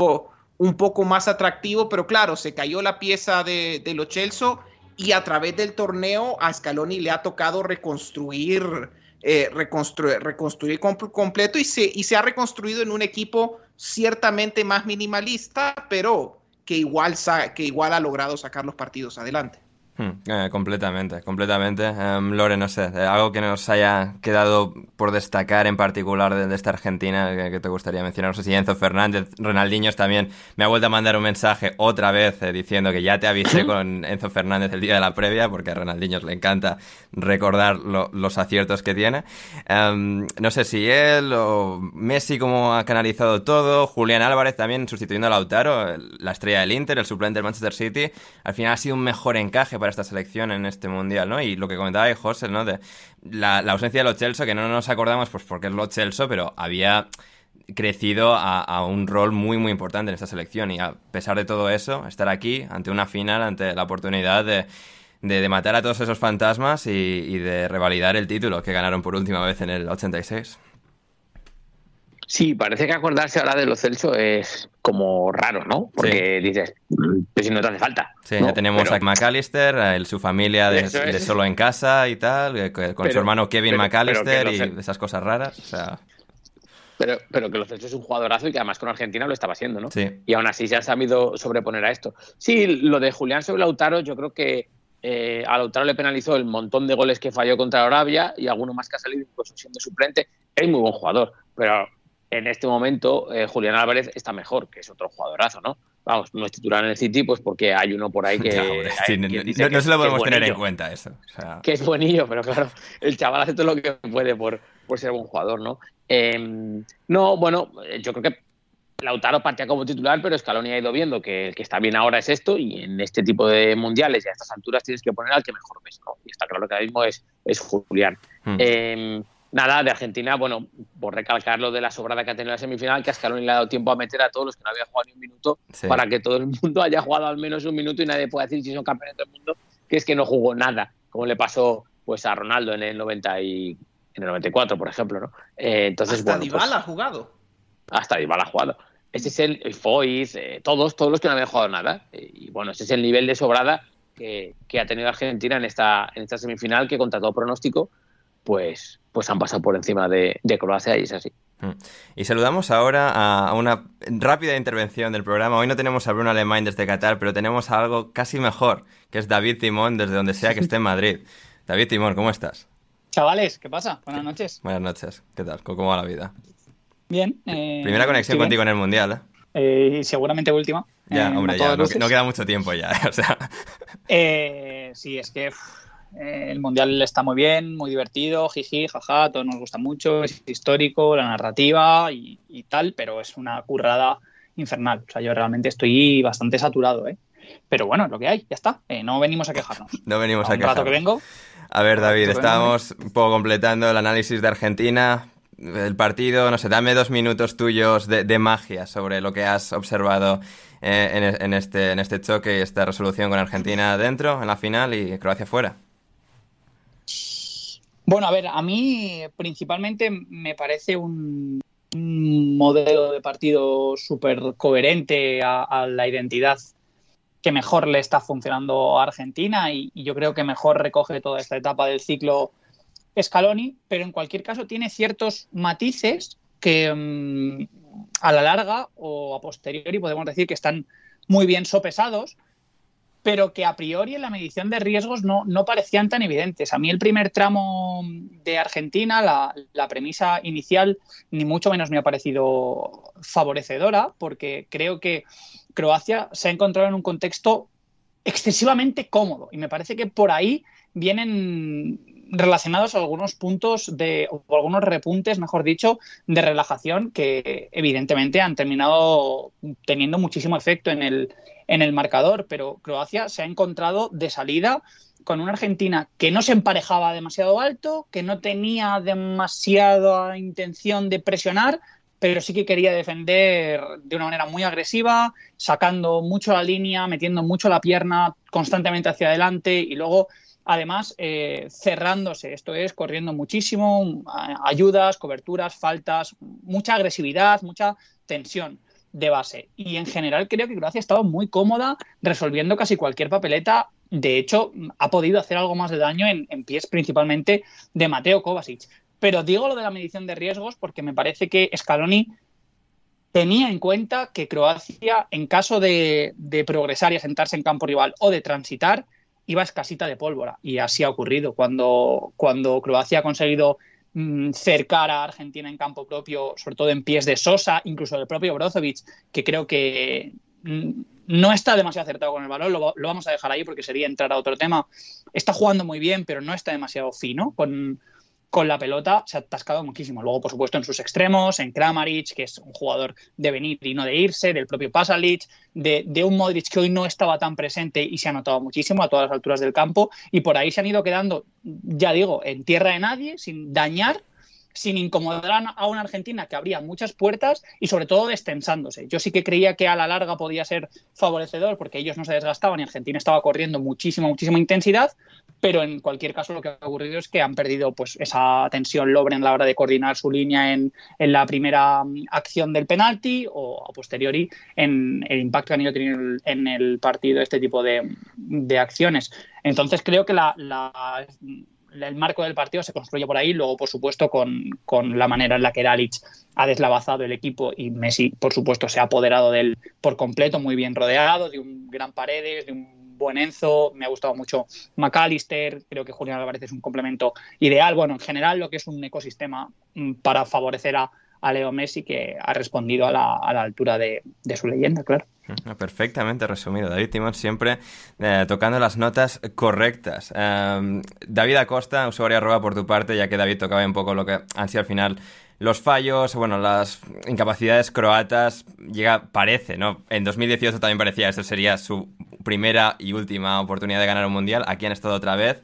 [0.58, 4.58] un poco más atractivo, pero claro, se cayó la pieza de, de los Chelsea
[4.96, 8.90] y a través del torneo a Scaloni le ha tocado reconstruir,
[9.22, 14.86] eh, reconstruir, reconstruir completo y se, y se ha reconstruido en un equipo ciertamente más
[14.86, 17.14] minimalista, pero que igual,
[17.54, 19.58] que igual ha logrado sacar los partidos adelante.
[19.98, 21.88] Hmm, eh, completamente, completamente.
[21.90, 26.54] Um, Lore, no sé, eh, algo que nos haya quedado por destacar en particular de,
[26.54, 28.28] esta Argentina que, te gustaría mencionar.
[28.30, 32.12] No sé si Enzo Fernández, Ronaldinho también me ha vuelto a mandar un mensaje otra
[32.12, 35.48] vez eh, diciendo que ya te avisé con Enzo Fernández el día de la previa,
[35.48, 36.78] porque a Ronaldinho le encanta
[37.10, 39.24] recordar los aciertos que tiene.
[39.66, 45.26] Em, no sé si él o Messi como ha canalizado todo, Julián Álvarez también sustituyendo
[45.26, 48.12] a Lautaro, la estrella del Inter, el suplente del Manchester City,
[48.44, 51.40] al final ha sido un mejor encaje para esta selección en este mundial, ¿no?
[51.40, 52.64] Y lo que comentaba José, ¿no?
[52.64, 52.78] De
[53.22, 56.54] la, ausencia de los Chelsea, que no nos acordamos, pues porque es los Chelsea, pero
[56.56, 57.08] había
[57.74, 61.68] crecido a, un rol muy muy importante en esta selección y a pesar de todo
[61.68, 64.66] eso, estar aquí ante una final, ante la oportunidad de,
[65.20, 69.44] de, matar a todos esos fantasmas y, de revalidar el título que ganaron por última
[69.44, 70.58] vez en el 86.
[72.30, 75.90] Sí, parece que acordarse ahora de los Celso es como raro, ¿no?
[75.94, 76.74] Porque dices,
[77.32, 78.12] pues si no te hace falta.
[78.22, 83.18] Sí, ya tenemos a McAllister, su familia de, solo en casa y tal, con su
[83.18, 85.58] hermano Kevin McAllister y esas cosas raras.
[85.58, 85.98] O sea...
[86.98, 89.54] Pero, pero que los Celso es un jugadorazo y que además con Argentina lo estaba
[89.54, 89.90] haciendo, ¿no?
[89.90, 90.20] Sí.
[90.26, 92.14] Y aún así se ha sabido sobreponer a esto.
[92.36, 94.68] Sí, lo de Julián sobre Lautaro, yo creo que
[95.00, 98.74] eh, a Lautaro le penalizó el montón de goles que falló contra Arabia y alguno
[98.74, 100.28] más que ha salido incluso siendo suplente.
[100.54, 101.88] Es muy buen jugador, pero
[102.30, 105.78] en este momento eh, Julián Álvarez está mejor, que es otro jugadorazo, ¿no?
[106.04, 108.50] Vamos, no es titular en el City, pues porque hay uno por ahí que.
[109.18, 111.10] no, se lo podemos tener en cuenta eso.
[111.62, 115.10] Que es buenillo, pero claro, el chaval hace todo lo que puede por, por ser
[115.10, 115.78] buen jugador, ¿no?
[116.08, 118.38] Em, no, bueno, yo creo que
[119.02, 122.18] Lautaro partía como titular, pero Scaloni ha ido viendo que el que está bien ahora
[122.18, 125.32] es esto, y en este tipo de mundiales y a estas alturas tienes que poner
[125.32, 126.14] al que mejor ves, ¿no?
[126.24, 128.18] Y está claro que ahora mismo es, es Julián.
[128.44, 128.56] Hmm.
[128.58, 130.66] Em, Nada, de Argentina, bueno,
[131.00, 133.50] por recalcar lo de la sobrada que ha tenido la semifinal, que a Scaloni le
[133.50, 135.58] ha dado tiempo a meter a todos los que no habían jugado ni un minuto,
[135.88, 138.62] para que todo el mundo haya jugado al menos un minuto y nadie pueda decir
[138.62, 139.56] si son campeones del mundo,
[139.88, 143.40] que es que no jugó nada, como le pasó pues a Ronaldo en el 90
[143.40, 143.76] y
[144.14, 145.32] en el 94, por ejemplo, ¿no?
[145.56, 147.32] Eh, entonces, hasta bueno, pues ha jugado.
[147.90, 148.78] Hasta Dybala ha jugado.
[149.12, 152.06] Ese es el, el Foyz, eh, todos, todos los que no habían jugado nada.
[152.12, 153.82] Eh, y bueno, ese es el nivel de sobrada
[154.14, 157.90] que, que, ha tenido Argentina en esta, en esta semifinal, que contra todo pronóstico,
[158.44, 161.32] pues, pues han pasado por encima de, Croacia y es así.
[161.58, 161.72] Mm.
[162.14, 163.10] Y saludamos ahora
[163.48, 165.56] a una rápida intervención del programa.
[165.56, 169.26] Hoy no tenemos a Bruno Alemán desde Qatar, pero tenemos algo casi mejor, que es
[169.26, 171.18] David Timón desde donde sea que esté en Madrid.
[171.66, 172.68] David Timón, ¿cómo estás?
[173.10, 174.00] Chavales, ¿qué pasa?
[174.04, 174.60] Buenas noches.
[174.62, 175.24] Buenas noches.
[175.34, 175.64] ¿Qué tal?
[175.64, 176.32] ¿Cómo va la vida?
[177.08, 177.40] Bien.
[177.44, 179.20] Eh, Primera conexión contigo en el Mundial,
[179.54, 179.98] ¿eh?
[179.98, 180.86] eh seguramente última.
[181.08, 181.74] Ya, eh, hombre, ya.
[181.74, 183.36] No, queda mucho tiempo ya, o sea...
[184.94, 185.50] sí, es que
[186.16, 190.42] Eh, el Mundial está muy bien, muy divertido, jiji, jaja, todo nos gusta mucho, es
[190.46, 194.18] histórico, la narrativa y, y tal, pero es una currada
[194.56, 195.04] infernal.
[195.08, 197.16] O sea, yo realmente estoy bastante saturado, ¿eh?
[197.68, 198.80] Pero bueno, es lo que hay, ya está.
[198.88, 199.90] Eh, no venimos a quejarnos.
[200.06, 200.84] No venimos a, a un rato quejarnos.
[200.84, 201.22] que vengo.
[201.70, 205.28] A ver, David, estábamos un poco completando el análisis de Argentina.
[205.58, 209.72] El partido, no sé, dame dos minutos tuyos de, de magia sobre lo que has
[209.72, 210.40] observado
[210.80, 214.56] eh, en, en este, en este choque y esta resolución con Argentina dentro, en la
[214.56, 215.76] final y Croacia fuera.
[218.10, 221.60] Bueno, a ver, a mí principalmente me parece un,
[221.94, 226.56] modelo de partido súper coherente a, la identidad
[227.42, 231.58] que mejor le está funcionando a Argentina y, yo creo que mejor recoge toda esta
[231.58, 232.50] etapa del ciclo
[233.20, 237.66] Scaloni, pero en cualquier caso tiene ciertos matices que mmm,
[238.22, 240.86] a la larga o a posteriori podemos decir que están
[241.26, 242.38] muy bien sopesados,
[243.28, 246.72] pero que a priori en la medición de riesgos no, no parecían tan evidentes.
[246.72, 248.00] A mí el primer tramo
[248.42, 250.96] de Argentina, la, la, premisa inicial,
[251.30, 255.24] ni mucho menos me ha parecido favorecedora, porque creo que
[255.74, 257.68] Croacia se ha encontrado en un contexto
[258.24, 260.64] excesivamente cómodo y me parece que por ahí
[260.94, 268.40] vienen relacionados a algunos puntos de, o algunos repuntes, mejor dicho, de relajación que evidentemente
[268.40, 269.52] han terminado
[269.86, 271.34] teniendo muchísimo efecto en el,
[271.66, 274.82] en el marcador, pero Croacia se ha encontrado de salida
[275.24, 281.20] con una Argentina que no se emparejaba demasiado alto, que no tenía demasiada intención de
[281.20, 281.80] presionar,
[282.18, 287.42] pero sí que quería defender de una manera muy agresiva, sacando mucho la línea, metiendo
[287.42, 290.28] mucho la pierna constantemente hacia adelante y luego
[290.68, 294.22] además eh, cerrándose, esto es, corriendo muchísimo,
[294.62, 298.78] ayudas, coberturas, faltas, mucha agresividad, mucha tensión
[299.12, 299.70] de base.
[299.76, 303.88] Y en general creo que Croacia ha estado muy cómoda resolviendo casi cualquier papeleta.
[304.10, 308.90] De hecho, ha podido hacer algo más de daño en, pies principalmente de Mateo Kovacic.
[309.20, 312.28] Pero digo lo de la medición de riesgos porque me parece que Scaloni
[313.32, 318.14] tenía en cuenta que Croacia, en caso de, de progresar y asentarse en campo rival
[318.20, 319.06] o de transitar,
[319.48, 320.58] iba escasita de pólvora.
[320.62, 321.54] Y así ha ocurrido.
[321.54, 323.78] Cuando, cuando Croacia ha conseguido
[324.12, 328.26] mmm, cercar a Argentina en campo propio, sobre todo en pies de Sosa, incluso del
[328.26, 328.98] propio Brozovic,
[329.32, 330.32] que creo que
[330.62, 333.82] mmm, no está demasiado acertado con el balón, lo, lo, vamos a dejar ahí porque
[333.82, 334.86] sería entrar a otro tema.
[335.32, 338.00] Está jugando muy bien, pero no está demasiado fino con,
[338.50, 340.22] con la pelota se ha atascado muchísimo.
[340.22, 343.94] Luego, por supuesto, en sus extremos, en Kramaric, que es un jugador de venir y
[343.94, 345.42] no de irse, del propio Pasalic,
[345.74, 349.02] de, de, un Modric que hoy no estaba tan presente y se ha notado muchísimo
[349.02, 350.10] a todas las alturas del campo.
[350.30, 354.22] Y por ahí se han ido quedando, ya digo, en tierra de nadie, sin dañar,
[354.78, 359.08] sin incomodar a una Argentina que abría muchas puertas y sobre todo destensándose.
[359.08, 362.34] Yo sí que creía que a la larga podía ser favorecedor porque ellos no se
[362.34, 365.12] desgastaban y Argentina estaba corriendo muchísima, muchísima intensidad,
[365.60, 369.12] pero en cualquier caso lo que ha ocurrido es que han perdido pues esa tensión
[369.12, 373.46] Lobren a la hora de coordinar su línea en, en la primera acción del penalti
[373.50, 377.82] o a posteriori en el impacto que han ido teniendo en el partido este tipo
[377.82, 379.30] de, de acciones.
[379.62, 381.26] Entonces creo que la, la
[381.92, 385.56] el marco del partido se construye por ahí, luego por supuesto con, con la manera
[385.56, 386.14] en la que Dalic
[386.54, 390.60] ha deslavazado el equipo y Messi por supuesto se ha apoderado de él por completo,
[390.60, 394.66] muy bien rodeado, de un gran Paredes, de un buen Enzo, me ha gustado mucho
[394.96, 398.86] McAllister, creo que Julián Álvarez es un complemento ideal, bueno, en general lo que es
[398.86, 399.68] un ecosistema
[400.22, 404.22] para favorecer a, a Leo Messi que ha respondido a la, a la altura de,
[404.44, 405.26] de, su leyenda, claro.
[405.78, 407.78] Perfectamente resumido, David Timón siempre
[408.18, 410.32] eh, tocando las notas correctas.
[410.34, 414.26] Eh, David Acosta, usuario arroba por tu parte, ya que David tocaba un poco lo
[414.26, 415.18] que han sido al final
[415.58, 420.02] los fallos, bueno, las incapacidades croatas, llega, parece, ¿no?
[420.08, 422.08] En 2018 también parecía esto sería su
[422.48, 425.62] primera y última oportunidad de ganar un mundial, aquí han estado otra vez.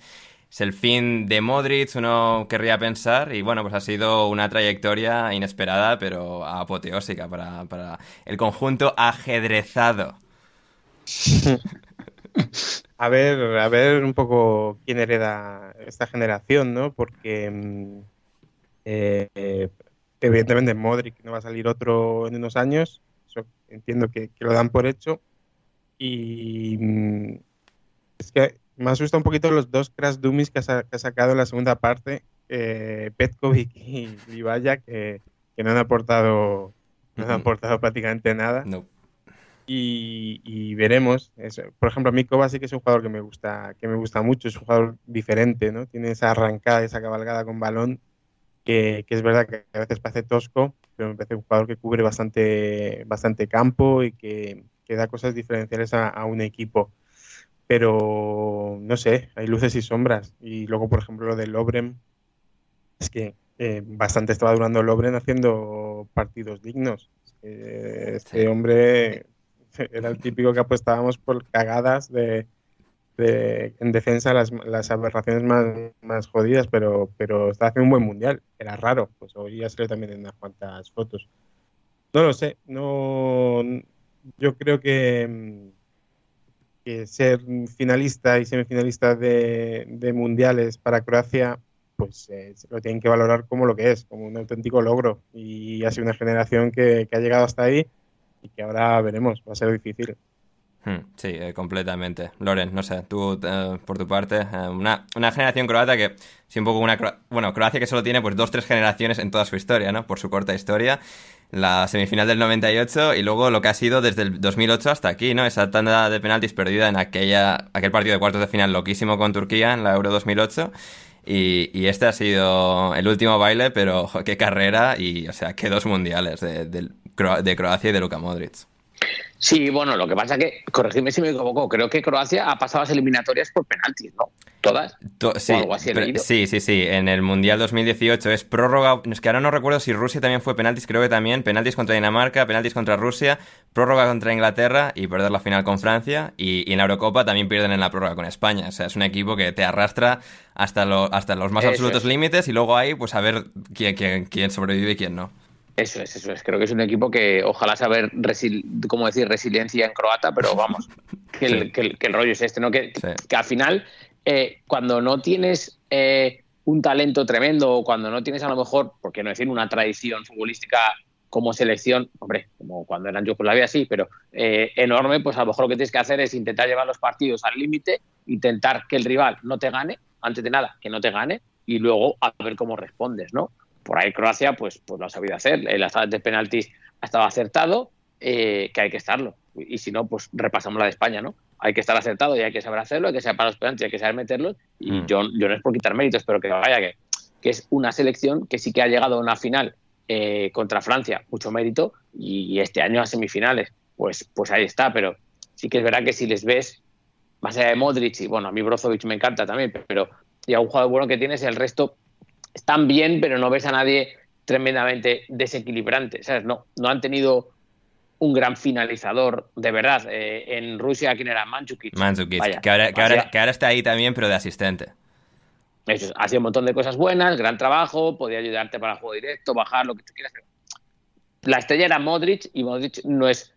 [0.51, 5.33] Es el fin de Modric, uno querría pensar, y bueno, pues ha sido una trayectoria
[5.33, 10.19] inesperada, pero apoteósica para, para el conjunto ajedrezado.
[12.99, 16.93] a ver, a ver un poco quién hereda esta generación, ¿no?
[16.93, 17.51] Porque
[18.85, 19.71] eh,
[20.21, 23.01] evidentemente Modric no va a salir otro en unos años,
[23.69, 25.23] entiendo que lo dan por hecho,
[25.99, 27.39] y mm,
[28.19, 31.33] es que me asusta un poquito los dos crash dummies que ha, que ha sacado
[31.33, 35.21] en la segunda parte, eh, Petkovic y Livaya, que,
[35.57, 36.73] que, no han aportado
[37.17, 38.65] no han aportado prácticamente nada.
[38.67, 38.85] No.
[39.67, 41.33] Y, y, veremos.
[41.37, 41.63] Eso.
[41.79, 44.49] Por ejemplo, a mí Kovacic es un jugador que me gusta, que me gusta mucho,
[44.49, 45.87] es un jugador diferente, ¿no?
[45.87, 48.01] Tiene esa arrancada, esa cabalgada con balón,
[48.65, 51.77] que, que es verdad que a veces parece tosco, pero me parece un jugador que
[51.77, 56.93] cubre bastante, bastante campo y que, que da cosas diferenciales a, a un equipo
[57.67, 60.35] pero no sé, hay luces y sombras.
[60.41, 61.99] Y luego, por ejemplo, lo de Lobren,
[62.99, 67.11] es que eh, bastante estaba durando Lobren haciendo partidos dignos.
[67.43, 69.27] Eh, este hombre
[69.93, 72.47] era el típico que apostábamos por cagadas de,
[73.17, 75.67] de- en defensa, las, las aberraciones más,
[76.03, 78.43] más jodidas, pero, pero está haciendo un buen mundial.
[78.59, 81.29] Era raro, pues hoy ya salió también en unas cuantas fotos.
[82.13, 83.63] No lo sé, no.
[84.39, 85.69] Yo creo que, mm,
[86.85, 87.41] que ser
[87.77, 91.59] finalista y semifinalista de, mundiales para Croacia,
[91.97, 95.21] pues eh, lo tienen que valorar como lo que es, como un auténtico logro.
[95.33, 97.87] Y ha sido una generación que ha llegado hasta ahí
[98.43, 100.17] y que ahora veremos, va a ser difícil.
[100.85, 102.31] Hmm, Sí, eh, completamente.
[102.41, 106.15] Loren, no sé, tú eh, por tu parte, eh, una, una generación croata que,
[106.49, 106.99] sí, un poco una.
[107.31, 110.07] Bueno, Croacia que solo tiene pues dos, tres generaciones en toda su historia, ¿no?
[110.07, 111.01] Por su corta historia.
[111.51, 115.33] La semifinal del 98 y luego lo que ha sido desde el 2008 hasta aquí,
[115.35, 115.47] ¿no?
[115.47, 119.33] Esa tanda de penaltis perdida en aquella, aquel partido de cuartos de final loquísimo con
[119.33, 120.71] Turquía en la Euro 2008.
[121.25, 125.71] Y, y este ha sido el último baile, pero qué carrera y, o sea, qué
[125.71, 128.53] dos mundiales de, Cro- de Croacia y de Luka Modric.
[129.45, 132.83] Sí, bueno, lo que pasa que, corregidme si me equivoco, creo que Croacia ha pasado
[132.85, 134.31] las eliminatorias por penaltis, ¿no?
[134.63, 134.97] Todas.
[135.19, 136.23] To- sí, O algo así he pero- leído.
[136.23, 136.83] sí, sí, sí.
[136.87, 139.03] En el Mundial 2018 es prórroga.
[139.11, 141.43] Es que ahora no recuerdo si Rusia también fue penaltis, creo que también.
[141.43, 143.39] Penaltis contra Dinamarca, penaltis contra Rusia,
[143.75, 146.33] prórroga contra Inglaterra y perder la final con Francia.
[146.39, 148.69] Y, y en la Eurocopa también pierden en la prórroga con España.
[148.69, 150.21] O sea, es un equipo que te arrastra
[150.55, 152.09] hasta, lo- hasta los más Eso absolutos es.
[152.09, 155.31] límites y luego ahí, pues a ver quién, quién, quién sobrevive y quién no.
[155.77, 156.43] Eso es, eso es.
[156.43, 159.29] Creo que es un equipo que ojalá saber, resil ¿cómo decir?
[159.29, 160.89] Resiliencia en croata, pero vamos,
[161.39, 161.71] que el, Sí.
[161.73, 162.71] que el- que el rollo es este, ¿no?
[162.71, 163.09] Que, Sí.
[163.29, 163.85] que al final,
[164.25, 168.93] eh, cuando no tienes eh, un talento tremendo o cuando no tienes a lo mejor,
[169.03, 170.79] por qué no decir, una tradición futbolística
[171.29, 175.65] como selección, hombre, como cuando eran Yugoslavia sí, pero eh, enorme, pues a lo mejor
[175.65, 179.05] lo que tienes que hacer es intentar llevar los partidos al límite, intentar que el
[179.05, 182.55] rival no te gane, antes de nada, que no te gane, y luego a ver
[182.55, 183.51] cómo respondes, ¿no?
[183.85, 185.69] Por ahí Croacia, pues, pues lo ha sabido hacer.
[185.69, 186.71] En las salas de penaltis
[187.01, 189.35] ha estado acertado, eh, que hay que estarlo.
[189.57, 191.35] Y si no, pues repasamos la de España, ¿no?
[191.59, 193.85] Hay que estar acertado y hay que saber hacerlo, hay que saber para los penaltis,
[193.85, 194.57] hay que saber meterlos.
[194.81, 195.07] Y Mm.
[195.07, 196.95] yo, yo no es por quitar méritos, pero que vaya, que,
[197.41, 199.75] que es una selección que sí que ha llegado a una final
[200.09, 203.73] eh, contra Francia, mucho mérito, y este año a semifinales.
[203.97, 205.17] Pues, pues ahí está, pero
[205.55, 206.83] sí que es verdad que si les ves,
[207.41, 210.09] más allá de Modric, y bueno, a mí Brozovic me encanta también, pero
[210.47, 211.97] y a un jugador bueno que tienes, el resto
[212.55, 216.23] están bien, pero no ves a nadie tremendamente desequilibrante.
[216.23, 216.45] ¿sabes?
[216.45, 217.51] No, no han tenido
[218.19, 220.07] un gran finalizador de verdad.
[220.09, 221.45] Eh, en Rusia, ¿quién era?
[221.45, 221.97] Mandzukic.
[221.99, 224.93] Mandzukic, Vaya, que, ahora, que, ahora, hacía- que ahora está ahí también, pero de asistente.
[225.87, 229.15] eso es, hacía un montón de cosas buenas, gran trabajo, podía ayudarte para el juego
[229.15, 230.33] directo, bajar lo que tú quieras.
[231.43, 233.53] La estrella era Modric y Modric no es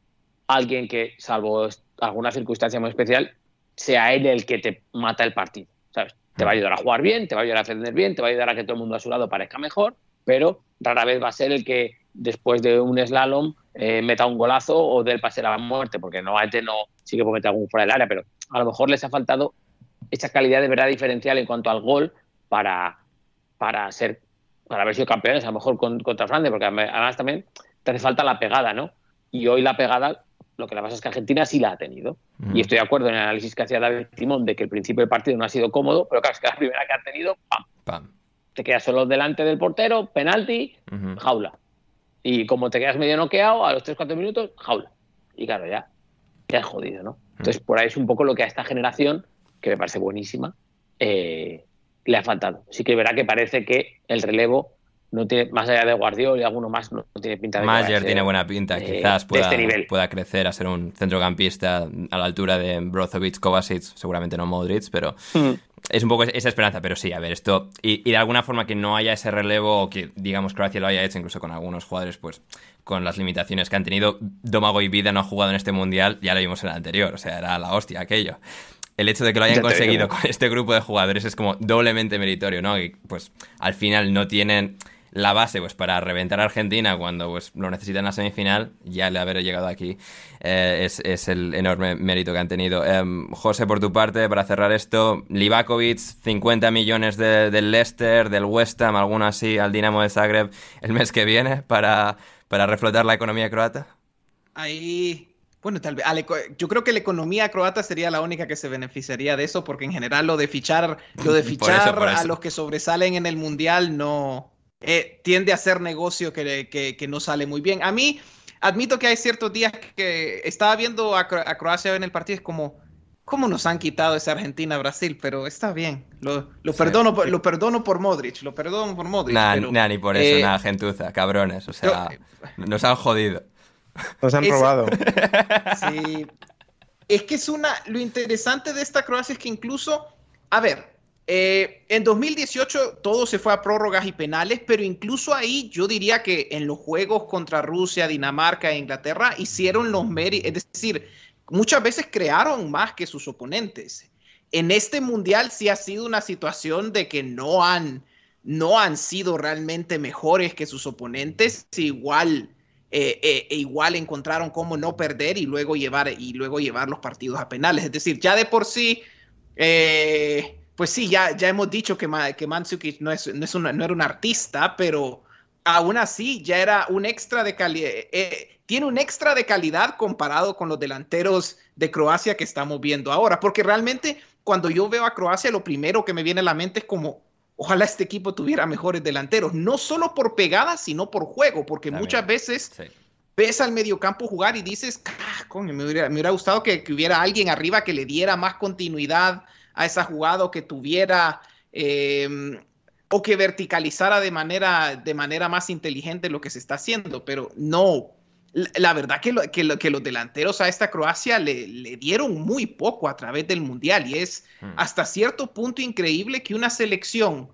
[0.47, 1.69] alguien que, salvo
[2.01, 3.33] alguna circunstancia muy especial,
[3.75, 5.67] sea él el que te mata el partido.
[5.91, 6.13] ¿sabes?
[6.38, 8.21] Te va a ayudar a jugar bien, te va a ayudar a defender bien, te
[8.21, 11.03] va a ayudar a que todo el mundo a su lado parezca mejor, pero rara
[11.05, 15.03] vez va a ser el que después de un slalom eh, meta un golazo o
[15.03, 16.73] del pase a la muerte, porque normalmente no,
[17.03, 18.21] sí que puede meter algún fuera del área, pero
[18.51, 19.53] a lo mejor les ha faltado
[20.11, 22.13] esa calidad de verdad diferencial en cuanto al gol
[22.47, 22.97] para,
[23.57, 24.21] para ser
[24.67, 27.45] para haber sido campeones, a lo mejor con- contra Francia, porque además también
[27.83, 28.91] te hace falta la pegada, ¿no?
[29.31, 30.25] Y hoy la pegada,
[30.58, 32.18] lo que le pasa es que Argentina sí la ha tenido.
[32.39, 32.55] Mm.
[32.58, 35.01] Y estoy de acuerdo en el análisis que hacía David Timón de que el principio
[35.01, 37.38] del partido no ha sido cómodo, pero claro, es que la primera que ha tenido,
[37.47, 37.64] ¡pam!
[37.84, 38.12] Pam.
[38.53, 40.76] Te quedas solo delante del portero, penalti,
[41.20, 41.53] jaula.
[42.24, 44.91] Y como te quedas medio noqueado, a los 3-4 minutos, jaula.
[45.36, 45.89] Y claro, ya,
[46.49, 47.18] ya es jodido, ¿no?
[47.38, 49.28] Entonces, por ahí es un poco lo que a esta generación,
[49.62, 50.55] que me parece buenísima,
[50.97, 51.66] eh,
[52.05, 52.64] le ha faltado.
[52.72, 54.76] Sí que verá que parece que el relevo
[55.12, 58.03] no tiene, más allá de Guardiola y alguno más, no, no tiene pinta de Mayer
[58.03, 59.86] tiene buena pinta, eh, quizás de pueda, este nivel.
[59.88, 64.89] pueda crecer a ser un centrocampista a la altura de Brozovic, Kovacic, seguramente no Modric,
[64.91, 65.51] pero Mm.
[65.89, 68.66] es un poco esa esperanza, pero sí, a ver, esto, y, y de alguna forma
[68.68, 71.86] que no haya ese relevo, o que digamos Croacia lo haya hecho incluso con algunos
[71.86, 72.41] jugadores, pues
[72.84, 76.34] con las limitaciones que han tenido, Domagoj Vida no ha jugado en este mundial, ya
[76.34, 78.38] lo vimos en el anterior, o sea, era la hostia aquello.
[78.97, 80.18] El hecho de que lo hayan conseguido digo.
[80.20, 82.80] con este grupo de jugadores es como doblemente meritorio, ¿no?
[82.80, 84.78] Y pues al final no tienen
[85.12, 89.08] la base pues para reventar a Argentina cuando pues lo necesitan en la semifinal, ya
[89.08, 89.97] el haber llegado aquí
[90.39, 92.86] eh, es, es el enorme mérito que han tenido.
[92.86, 98.45] Em, José, por tu parte, para cerrar esto, Livakovic, 50 millones de- del Leicester, del
[98.45, 100.51] West Ham, alguno así, al Dinamo de Zagreb
[100.82, 103.88] el mes que viene para, para reflotar la economía croata.
[104.53, 106.05] Ahí, bueno, tal vez,
[106.58, 109.86] yo creo que la economía croata sería la única que se beneficiaría de eso, porque
[109.86, 113.26] en general lo de fichar, lo de Por eso, fichar a los que sobresalen en
[113.26, 114.51] el mundial no
[114.82, 117.82] eh, tiende a ser negocio que, que- que no sale muy bien.
[117.84, 118.19] A mí,
[118.61, 122.36] admito que hay ciertos días que estaba viendo a, Cro- a Croacia en el partido,
[122.38, 122.80] es como,
[123.25, 126.05] cómo nos han quitado esa Argentina-Brasil, pero está bien.
[126.21, 129.34] Lo, lo perdono, por, lo perdono por Modric, lo perdono por Modric.
[129.36, 131.67] Nah, pero, nah, ni por eso, eh, nada, gentuza, cabrones.
[131.67, 132.09] O sea,
[132.57, 133.43] nos han jodido.
[134.21, 134.86] Nos han Es- robado.
[135.89, 136.28] Sí.
[137.07, 137.69] Es que es una.
[137.86, 140.05] Lo interesante de esta Croacia es que incluso.
[140.49, 140.96] A ver.
[141.30, 146.23] Eh, en 2018 todo se fue a prórrogas y penales, pero incluso ahí yo diría
[146.23, 151.05] que en los juegos contra Rusia, Dinamarca e Inglaterra hicieron los méritos, es decir,
[151.49, 154.09] muchas veces crearon más que sus oponentes.
[154.53, 158.05] En este mundial sí ha sido una situación de que no han,
[158.43, 162.49] no han sido realmente mejores que sus oponentes, igual
[162.89, 166.99] eh, eh, e igual encontraron cómo no perder y luego llevar y luego llevar los
[166.99, 167.84] partidos a penales.
[167.84, 169.03] Es decir, ya de por sí,
[170.78, 172.07] pues sí, ya, ya hemos dicho que,
[172.38, 175.23] que Mandzukic no, es, no, es una- no era un artista, pero
[175.65, 177.89] aún así ya era un extra de calidad.
[178.67, 183.39] tiene un extra de calidad comparado con los delanteros de Croacia que estamos viendo ahora,
[183.39, 186.80] porque realmente cuando yo veo a Croacia, lo primero que me viene a la mente
[186.80, 187.21] es como,
[187.55, 192.03] ojalá este equipo tuviera mejores delanteros, no solo por pegada, sino por juego, porque También.
[192.03, 192.84] muchas veces Sí.
[193.36, 196.93] ves al mediocampo jugar y dices, "Ah, coño, me hubiera, me hubiera gustado que, que
[196.93, 199.43] hubiera alguien arriba que le diera más continuidad
[199.78, 202.28] a esa jugada o que tuviera eh,
[203.09, 207.51] o que verticalizara de manera, de manera más inteligente lo que se está haciendo, pero
[207.55, 208.11] no.
[208.53, 212.41] La, verdad que, lo- que, lo- que los delanteros a esta Croacia le, le dieron
[212.41, 214.73] muy poco a través del Mundial y es Hmm.
[214.75, 217.49] hasta cierto punto increíble que una selección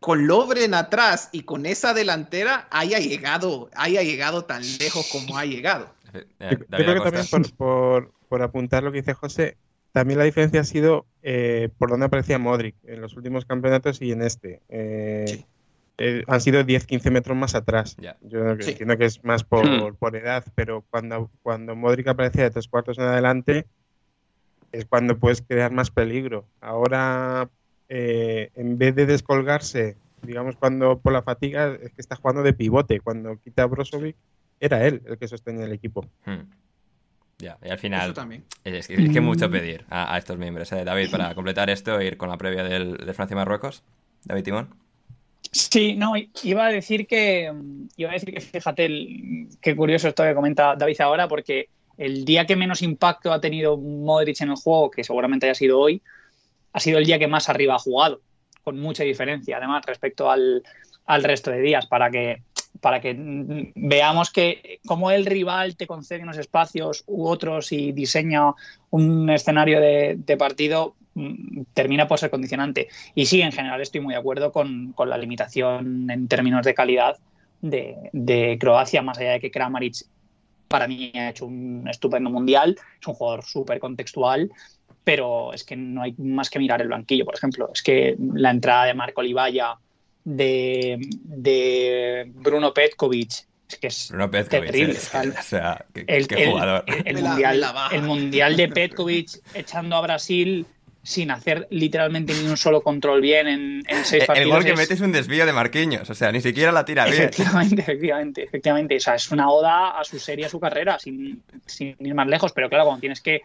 [0.00, 5.44] con Lovren atrás y con esa delantera haya llegado, haya llegado tan lejos como ha
[5.44, 5.94] llegado.
[6.12, 9.56] Eh, Yo, yo David creo que también por, por- por apuntar lo que dice José,
[9.92, 14.12] también la diferencia ha sido eh, por dónde aparecía Modric en los últimos campeonatos y
[14.12, 14.60] en este.
[14.68, 15.46] Eh, Sí.
[15.98, 17.96] eh, han sido 10-15 metros más atrás.
[18.00, 18.16] Ya.
[18.22, 18.70] Yo Sí.
[18.70, 19.94] entiendo que es más por, Hmm.
[19.96, 23.66] por edad, pero cuando, cuando Modric aparecía de tres cuartos en adelante
[24.72, 26.46] es cuando puedes crear más peligro.
[26.60, 27.48] Ahora,
[27.88, 32.54] eh, en vez de descolgarse, digamos, cuando por la fatiga, es que está jugando de
[32.54, 33.00] pivote.
[33.00, 34.16] Cuando quita a Brozovic,
[34.60, 36.06] era él el que sostenía el equipo.
[36.24, 36.48] Hmm.
[37.38, 38.44] Ya, y al Eso final también.
[38.64, 40.70] es que, es que mucho pedir a, a estos miembros.
[40.72, 40.84] ¿eh?
[40.84, 43.82] David, para completar esto, ir con la previa del, de Francia y Marruecos.
[44.24, 44.74] David Timón.
[45.50, 46.12] Sí, no,
[46.44, 47.52] iba a decir que,
[47.96, 51.68] iba a decir que fíjate el- qué curioso esto que comenta David ahora, porque
[51.98, 55.78] el día que menos impacto ha tenido Modric en el juego, que seguramente haya sido
[55.80, 56.00] hoy,
[56.72, 58.20] ha sido el día que más arriba ha jugado,
[58.62, 60.62] con mucha diferencia, además, respecto al,
[61.06, 62.42] al resto de días, para que,
[62.80, 63.14] para que
[63.74, 68.52] veamos que como el rival te concede unos espacios u otros y diseña
[68.90, 72.88] un escenario de, partido, mm, termina por ser condicionante.
[73.14, 76.74] Y sí, en general estoy muy de acuerdo con, con la limitación en términos de
[76.74, 77.18] calidad
[77.60, 80.04] de, de Croacia, más allá de que Kramaric
[80.72, 84.50] para mí ha hecho un estupendo mundial, es un jugador súper contextual,
[85.04, 87.70] pero es que no hay más que mirar el banquillo, por ejemplo.
[87.74, 89.76] Es que la entrada de Marco Olivaya,
[90.24, 93.30] de, de Bruno Petkovic,
[93.68, 94.66] es que es Bruno Petkovic.
[94.70, 94.98] terrible.
[94.98, 96.84] O sea, O sea, qué, el, qué el- jugador.
[96.86, 100.66] el- el mundial, el mundial de Petkovic echando a Brasil
[101.04, 104.50] sin hacer literalmente ni un solo control bien en, en seis el partidos.
[104.52, 106.08] gol que es- mete es un desvío de Marquinhos.
[106.08, 107.22] O sea, ni siquiera la tira bien.
[107.22, 108.96] Efectivamente, efectivamente, efectivamente.
[108.96, 112.28] O sea, es una oda a su serie, a su carrera, sin, sin ir más
[112.28, 112.52] lejos.
[112.52, 113.42] Pero claro, cuando tienes que,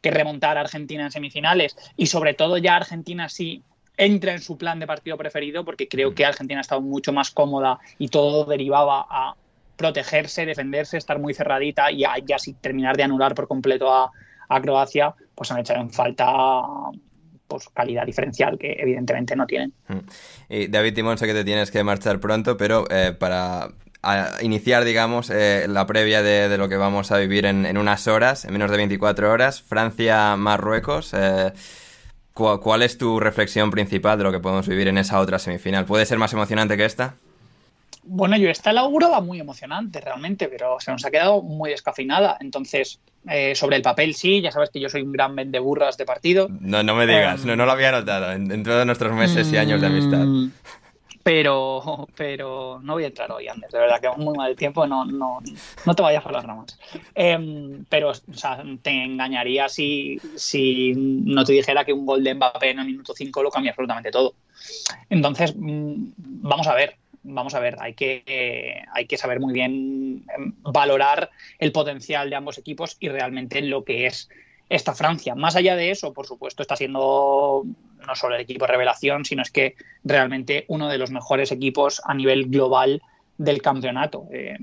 [0.00, 3.62] que remontar a Argentina en semifinales y sobre todo ya Argentina sí
[4.00, 7.30] entra en su plan de partido preferido, porque creo que Argentina ha estado mucho más
[7.30, 9.34] cómoda y todo derivaba a
[9.76, 14.10] protegerse, defenderse, estar muy cerradita y ya sí terminar de anular por completo a,
[14.48, 16.26] a Croacia, pues han echado en falta
[17.46, 19.72] pues, calidad diferencial que evidentemente no tienen.
[20.48, 23.68] Y David Timón, sé que te tienes que marchar pronto, pero eh, para
[24.02, 27.76] a- iniciar, digamos, eh, la previa de, de lo que vamos a vivir en, en
[27.78, 31.12] unas horas, en menos de 24 horas, Francia-Marruecos.
[31.14, 31.89] eh, ¿cu-
[32.34, 35.84] ¿Cuál es tu reflexión principal de lo que podemos vivir en esa otra semifinal?
[35.84, 37.16] ¿Puede ser más emocionante que esta?
[38.02, 42.38] Bueno, yo esta la auguraba muy emocionante realmente, pero se nos ha quedado muy descafeinada.
[42.40, 46.06] Entonces, eh, sobre el papel sí, ya sabes que yo soy un gran vendeburras de
[46.06, 46.48] partido.
[46.60, 49.52] No, no me digas, Em, no, no lo había notado en, en todos nuestros meses
[49.52, 50.24] y años de amistad.
[51.30, 53.70] Pero, pero no voy a entrar hoy, Andrés.
[53.70, 55.38] De verdad que va muy mal tiempo, no, no,
[55.86, 56.76] no te vayas por las ramas.
[57.14, 62.34] Em, pero, o sea, te engañaría si, si no te dijera que un gol de
[62.34, 64.34] Mbappé en el minuto 5 lo cambia absolutamente todo.
[65.08, 67.76] Entonces, mm, vamos a ver, vamos a ver.
[67.78, 72.96] Hay que, eh, hay que saber muy bien em, valorar el potencial de ambos equipos
[72.98, 74.28] y realmente lo que es
[74.70, 75.34] esta Francia.
[75.34, 77.64] Más allá de eso, por supuesto, está siendo
[78.06, 82.14] no solo el equipo revelación, sino es que realmente uno de los mejores equipos a
[82.14, 83.02] nivel global
[83.36, 84.28] del campeonato.
[84.32, 84.56] Eh,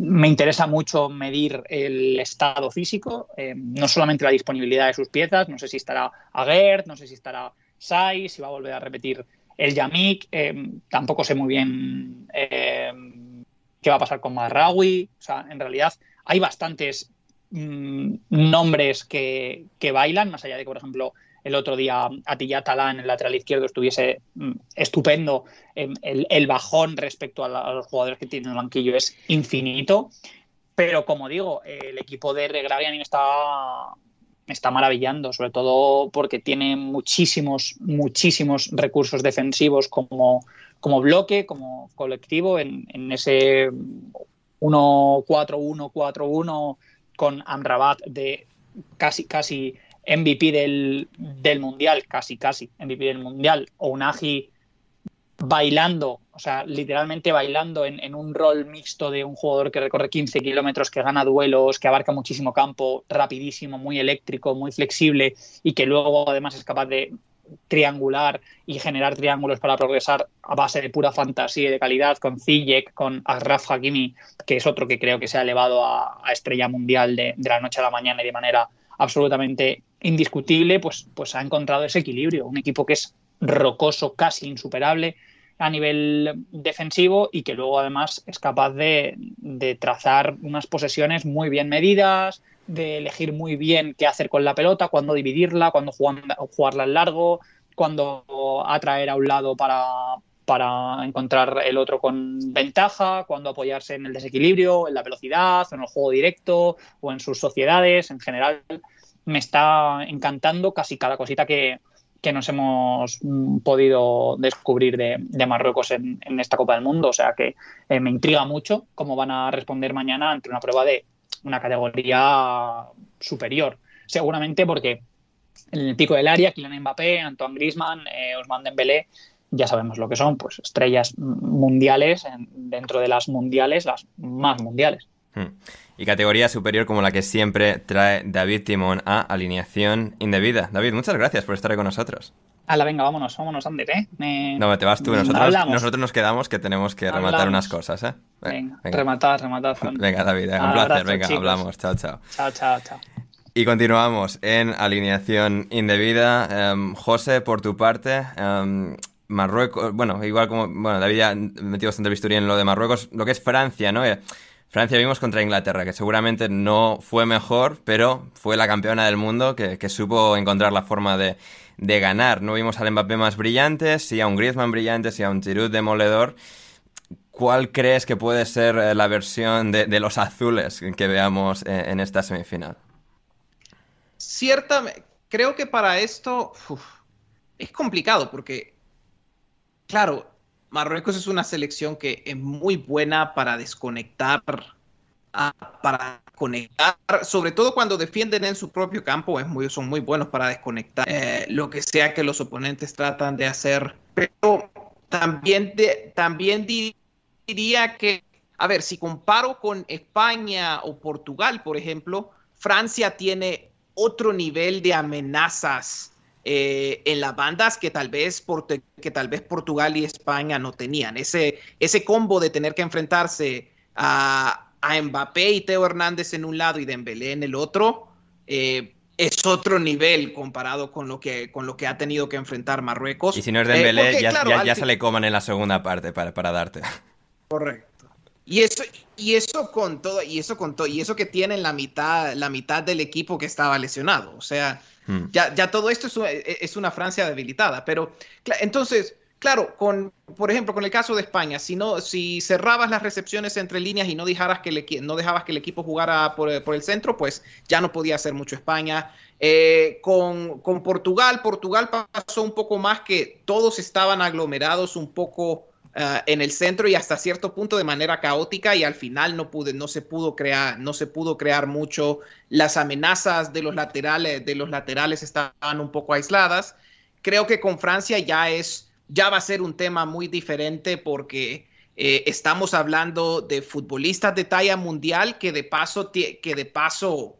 [0.00, 5.48] me interesa mucho medir el estado físico, eh, no solamente la disponibilidad de sus piezas,
[5.48, 8.80] no sé si estará Aguert, no sé si estará Sai, si va a volver a
[8.80, 9.24] repetir
[9.56, 10.54] el Yamik, eh,
[10.88, 15.92] tampoco sé muy bien qué va a pasar con Marraui, o sea, en realidad
[16.24, 17.10] hay bastantes
[17.50, 21.12] mm, nombres que, que, bailan, más allá de que, por ejemplo,
[21.44, 25.44] el otro día Atilla Talá en el lateral izquierdo estuviese mm, estupendo.
[25.74, 29.16] Em, el, el, bajón respecto a, la, a, los jugadores que tienen el banquillo es
[29.28, 30.10] infinito.
[30.74, 33.94] Pero como digo, el equipo de Regravian está,
[34.46, 40.44] está maravillando, sobre todo porque tiene muchísimos, muchísimos recursos defensivos como,
[40.78, 43.70] como bloque, como colectivo en, en ese
[44.60, 46.76] 1-4-1-4-1
[47.18, 48.46] con Amrabat de
[48.96, 49.74] casi, casi
[50.06, 54.50] MVP del, del, Mundial, casi, casi MVP del Mundial, o un Agi
[55.38, 60.10] bailando, o sea, literalmente bailando en, en, un rol mixto de un jugador que recorre
[60.10, 65.72] 15 kilómetros, que gana duelos, que abarca muchísimo campo, rapidísimo, muy eléctrico, muy flexible y
[65.72, 67.12] que luego además es capaz de
[67.68, 72.40] triangular y generar triángulos para progresar a base de pura fantasía y de calidad con
[72.40, 74.14] Ziyech, con Ashraf Hakimi,
[74.46, 77.48] que es otro que creo que se ha elevado a, a estrella mundial de, de
[77.48, 78.68] la noche a la mañana y de manera
[78.98, 82.46] absolutamente indiscutible, pues, pues ha encontrado ese equilibrio.
[82.46, 85.16] Un equipo que es rocoso, casi insuperable
[85.58, 91.48] a nivel defensivo y que luego además es capaz de, de, trazar unas posesiones muy
[91.48, 96.84] bien medidas, de elegir muy bien qué hacer con la pelota, cuándo dividirla, cuándo jugarla
[96.84, 97.40] en largo,
[97.74, 98.24] cuándo
[98.66, 104.12] atraer a un lado para, para encontrar el otro con ventaja, cuándo apoyarse en el
[104.12, 108.62] desequilibrio, en la velocidad, en el juego directo o en sus sociedades en general
[109.24, 111.80] me está encantando casi cada cosita que,
[112.22, 117.08] que nos hemos mm, podido descubrir de, de Marruecos en, en, esta Copa del Mundo.
[117.08, 117.54] O sea que
[117.90, 121.04] eh, me intriga mucho cómo van a responder mañana ante una prueba de
[121.44, 122.84] una categoría
[123.20, 123.78] superior.
[124.06, 125.02] Seguramente porque
[125.72, 129.06] en el pico del área, Kylian Mbappé, Antoine Griezmann, eh, Ousmane Dembélé,
[129.50, 134.62] ya sabemos lo que son, pues estrellas mundiales en, dentro de las mundiales, las más
[134.62, 135.08] mundiales.
[135.34, 135.48] Hmm
[135.98, 140.70] y categoría superior como la que siempre trae David Timón a alineación indebida.
[140.72, 142.32] David, muchas gracias por estar con nosotros.
[142.68, 144.08] Hala, venga, vámonos, vámonos, Ander, ¿eh?
[144.18, 144.58] Me...
[144.58, 145.16] No, te vas tú.
[145.16, 147.30] Nosotros, nosotros nos quedamos que tenemos que hablamos.
[147.30, 148.14] rematar unas cosas, ¿eh?
[148.42, 148.98] Venga, venga.
[148.98, 149.76] rematar, rematar.
[149.94, 151.06] Venga, David, un placer.
[151.06, 151.38] Venga, chicos.
[151.38, 151.78] hablamos.
[151.78, 152.20] Chao, chao.
[152.30, 153.00] Chao, chao, chao.
[153.54, 156.74] Y continuamos en alineación indebida.
[156.74, 158.96] Um, José, por tu parte, um,
[159.28, 163.24] Marruecos, bueno, igual como, bueno, David ya metió bastante bisturí en lo de Marruecos, lo
[163.24, 164.04] que es Francia, ¿no?
[164.04, 164.20] Eh,
[164.68, 169.56] Francia vimos contra Inglaterra, que seguramente no fue mejor, pero fue la campeona del mundo
[169.56, 171.38] que, que supo encontrar la forma de,
[171.78, 172.42] de, ganar.
[172.42, 175.70] No vimos al Mbappé más brillante, sí a un Griezmann brillante, sí a un Giroud
[175.70, 176.36] demoledor.
[177.30, 182.00] ¿Cuál crees que puede ser eh, la versión de, los azules que veamos en, en
[182.00, 182.76] esta semifinal?
[184.16, 186.52] Ciertamente, creo que para esto
[187.58, 188.74] es complicado porque,
[189.86, 190.28] claro,
[190.70, 194.42] Marruecos es una selección que es muy buena para desconectar,
[195.82, 200.28] para conectar, sobre todo cuando defienden en su propio campo, es muy, son muy buenos
[200.28, 203.96] para desconectar eh, lo que sea que los oponentes tratan de hacer.
[204.14, 204.70] Pero
[205.08, 206.66] también, de, también
[207.46, 208.22] diría que,
[208.56, 214.94] a ver, si comparo con España o Portugal, por ejemplo, Francia tiene otro nivel de
[214.94, 216.12] amenazas
[216.44, 218.44] eh, en las bandas que tal, vez
[219.02, 221.16] que tal vez Portugal y España no tenían.
[221.16, 226.58] Ese, ese combo de tener que enfrentarse a, a Mbappé y Teo Hernández en un
[226.58, 228.08] lado y Dembélé en el otro,
[228.46, 232.82] eh, es otro nivel comparado con lo, que, con lo que ha tenido que enfrentar
[232.82, 233.36] Marruecos.
[233.36, 235.32] Y si no es Dembélé, eh, porque, ya, claro, ya, ya se le coman en
[235.32, 236.82] la segunda parte para, para darte.
[237.48, 237.88] Correcto.
[238.46, 238.82] Y eso,
[239.16, 242.48] y eso con todo, y eso con todo, y eso que tienen la mitad, la
[242.48, 244.34] mitad del equipo que estaba lesionado.
[244.38, 245.24] O sea, mm.
[245.32, 247.84] ya, ya, todo esto es es una, Francia debilitada.
[247.84, 248.12] Pero
[248.60, 253.02] entonces, claro, con, por ejemplo, con el caso de España, si no, si cerrabas las
[253.02, 256.50] recepciones entre líneas y no dejaras que el, no dejabas que el equipo jugara por,
[256.50, 259.14] el centro, pues ya no podía hacer mucho España.
[259.40, 265.68] Eh, con, con Portugal, Portugal pasó un poco más que todos estaban aglomerados un poco
[265.98, 269.50] Uh, en el centro y hasta cierto punto de manera caótica y al final no
[269.50, 272.20] pude, no se pudo crear, no se pudo crear mucho.
[272.50, 276.76] Las amenazas de los laterales, de los laterales estaban un poco aisladas.
[277.22, 281.68] Creo que con Francia ya es, ya va a ser un tema muy diferente porque
[281.96, 287.36] eh, estamos hablando de futbolistas de talla mundial que de paso, que de paso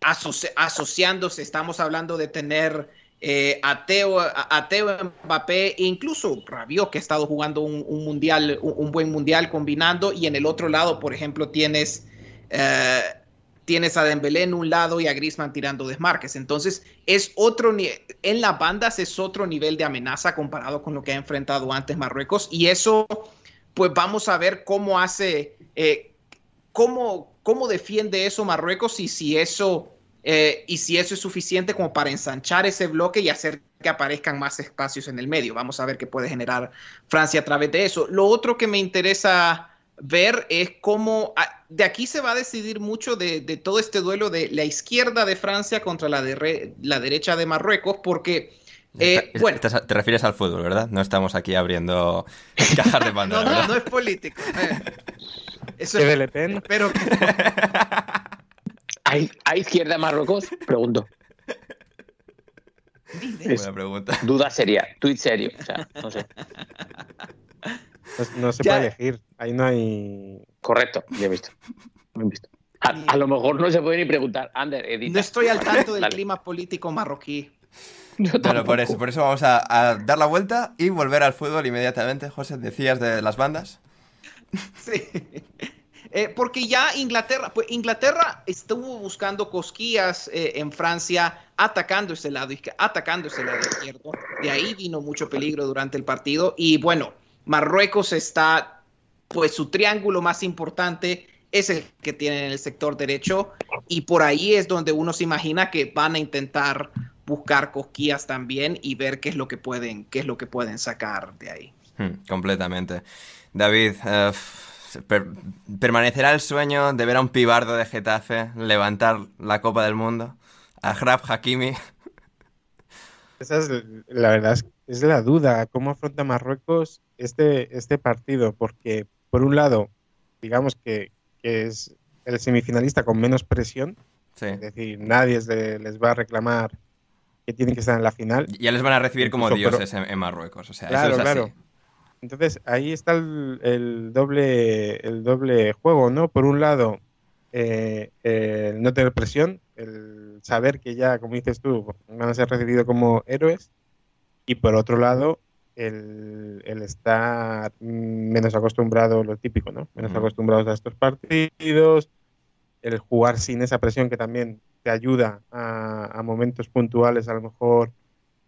[0.00, 2.88] asoci asociándose, estamos hablando de tener
[3.20, 8.92] eh, a, Teo, a, Teo Mbappé, incluso Rabiot, que ha estado jugando un, mundial, un,
[8.92, 12.06] buen mundial combinando, y en el otro lado, por ejemplo, tienes,
[12.50, 13.00] eh,
[13.68, 16.36] tienes a Dembélé en un lado y a Griezmann tirando desmarques.
[16.36, 17.76] Entonces, es otro
[18.22, 21.98] en las bandas es otro nivel de amenaza comparado con lo que ha enfrentado antes
[21.98, 23.06] Marruecos, y eso,
[23.74, 26.14] pues vamos a ver cómo hace, eh,
[26.72, 29.92] cómo, cómo defiende eso Marruecos y si eso
[30.22, 34.38] eh, y si eso es suficiente como para ensanchar ese bloque y hacer que aparezcan
[34.38, 35.52] más espacios en el medio.
[35.52, 36.70] Vamos a ver qué puede generar
[37.06, 38.06] Francia a través de eso.
[38.08, 42.80] Lo otro que me interesa ver es cómo ah, de aquí se va a decidir
[42.80, 47.36] mucho de, todo este duelo de la izquierda de Francia contra la, de la derecha
[47.36, 48.58] de Marruecos, porque...
[48.98, 50.88] Eh, bueno, te refieres al fútbol, ¿verdad?
[50.88, 52.26] No estamos aquí abriendo
[52.76, 53.44] cajas de Pandora.
[53.44, 54.40] no, no, no, es político.
[54.60, 54.80] Eh,
[55.78, 56.56] eso es, Le Pen?
[56.56, 57.00] Espero que...
[59.04, 60.46] ¿Hay, izquierda en Marruecos?
[60.66, 61.06] Pregunto.
[63.44, 64.18] Buena pregunta.
[64.22, 65.50] Duda seria, tweet serio.
[65.58, 66.26] O sea, no sé.
[68.36, 69.20] No, se puede elegir.
[69.38, 70.42] Ahí no hay.
[70.60, 71.50] Correcto, ya he visto.
[72.14, 72.48] visto.
[72.80, 74.50] A, lo mejor no se puede ni preguntar.
[74.54, 75.14] Ander, edita.
[75.14, 77.50] No estoy al tanto del clima político marroquí.
[78.42, 82.30] Pero por eso, por eso vamos a, dar la vuelta y volver al fútbol inmediatamente.
[82.30, 83.80] José, decías de las bandas.
[84.84, 85.08] Sí.
[86.10, 92.54] Eh, porque ya Inglaterra, pues Inglaterra estuvo buscando cosquillas eh, en Francia, atacando ese lado,
[92.78, 94.12] atacando ese lado izquierdo.
[94.40, 96.54] De ahí vino mucho peligro durante el partido.
[96.56, 97.12] Y bueno,
[97.44, 98.77] Marruecos está,
[99.28, 103.52] pues su triángulo más importante es el que tiene en el sector derecho.
[103.88, 106.90] Y por ahí es donde uno se imagina que van a intentar
[107.26, 110.78] buscar cosquillas también y ver qué es lo que pueden, qué es lo que pueden
[110.78, 111.72] sacar de ahí.
[111.98, 113.02] Hmm, completamente.
[113.52, 114.32] David, uh
[115.80, 120.36] ¿Permanecerá el sueño de ver a un pibardo de Getafe levantar la Copa del Mundo?
[120.80, 121.72] A Hrab Hakimi.
[123.38, 123.68] Esa es
[124.08, 125.66] la verdad, es, la duda.
[125.66, 128.52] ¿Cómo afronta Marruecos este, este partido?
[128.52, 129.88] Porque, por un lado,
[130.42, 131.10] digamos que,
[131.42, 133.96] es el semifinalista con menos presión.
[134.40, 135.40] Es decir, nadie
[135.78, 136.70] les va a reclamar
[137.46, 138.46] que tienen que estar en la final.
[138.58, 140.68] Ya les van a recibir como dioses en, Marruecos.
[140.70, 141.52] O sea, eso es así.
[142.20, 146.28] Entonces ahí está el, doble, el doble juego, ¿no?
[146.28, 146.98] Por un lado,
[147.52, 152.48] eh, el no tener presión, el saber que ya, como dices tú, van a ser
[152.48, 153.70] recibidos como héroes,
[154.46, 155.38] y por otro lado,
[155.78, 159.88] el, estar menos acostumbrado, lo típico, ¿no?
[159.94, 162.10] Menos acostumbrados a estos partidos,
[162.82, 167.42] el jugar sin esa presión que también te ayuda a, a momentos puntuales, a lo
[167.42, 167.90] mejor,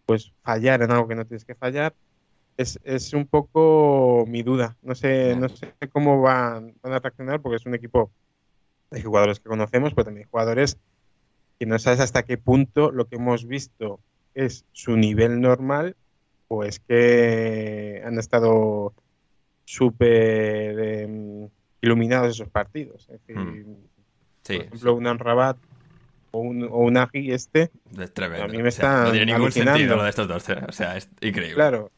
[0.05, 1.93] pues fallar en algo que no tienes que fallar
[2.57, 4.77] es, un poco mi duda.
[4.81, 8.11] No sé, no sé cómo van, a reaccionar porque es un equipo
[8.89, 10.77] de jugadores que conocemos, pero también jugadores
[11.59, 13.99] que no sabes hasta qué punto lo que hemos visto
[14.33, 15.95] es su nivel normal
[16.53, 18.93] o es que han estado
[19.63, 21.49] súper em,
[21.81, 23.07] iluminados esos partidos.
[23.27, 23.75] Hmm.
[24.43, 25.57] por ejemplo, un Rabat
[26.31, 27.71] o un, o un Agi este.
[27.97, 28.45] Es tremendo.
[28.45, 30.47] A mí me está no tiene ningún sentido lo de estos dos.
[30.67, 31.55] O sea, es increíble.
[31.55, 31.91] Claro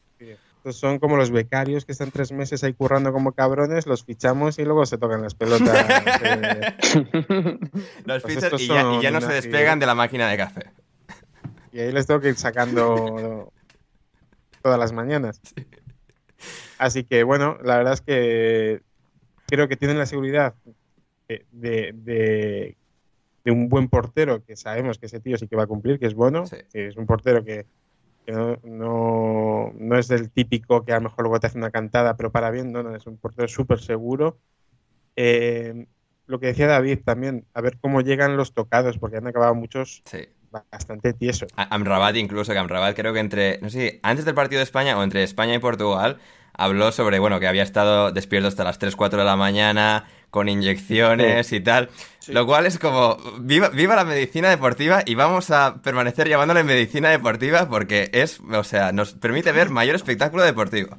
[0.72, 4.64] son como los becarios que están tres meses ahí currando como cabrones, los fichamos y
[4.64, 5.86] luego se tocan las pelotas.
[8.04, 10.70] los pues fichas y ya, no se despegan de la máquina de café.
[11.72, 13.52] Y ahí les tengo que ir sacando
[14.64, 15.42] todas las mañanas.
[16.78, 18.80] Así que bueno, la verdad es que
[19.46, 20.54] creo que tienen la seguridad
[21.28, 22.76] de, de,
[23.52, 26.14] un buen portero que sabemos que ese tío sí que va a cumplir, que es
[26.14, 27.66] bueno, que es un portero que
[28.24, 28.58] que no,
[29.74, 32.50] no, es del típico que a lo mejor luego te hace una cantada, pero para
[32.50, 34.38] bien, no, es un portero súper seguro.
[35.14, 35.86] Eh,
[36.26, 40.02] lo que decía David también, a ver cómo llegan los tocados, porque han acabado muchos
[40.70, 41.48] bastante tiesos.
[41.56, 45.02] Amrabat incluso, que Amrabat creo que entre, no sé, antes del partido de España o
[45.02, 46.18] entre España y Portugal,
[46.52, 50.48] habló sobre, bueno, que había estado despierto hasta las 3, 4 de la mañana, con
[50.48, 51.90] inyecciones y tal.
[52.28, 57.10] Lo cual es como, viva, viva la medicina deportiva y vamos a permanecer llamándole medicina
[57.10, 60.96] deportiva porque es, o sea, nos permite ver mayor espectáculo deportivo.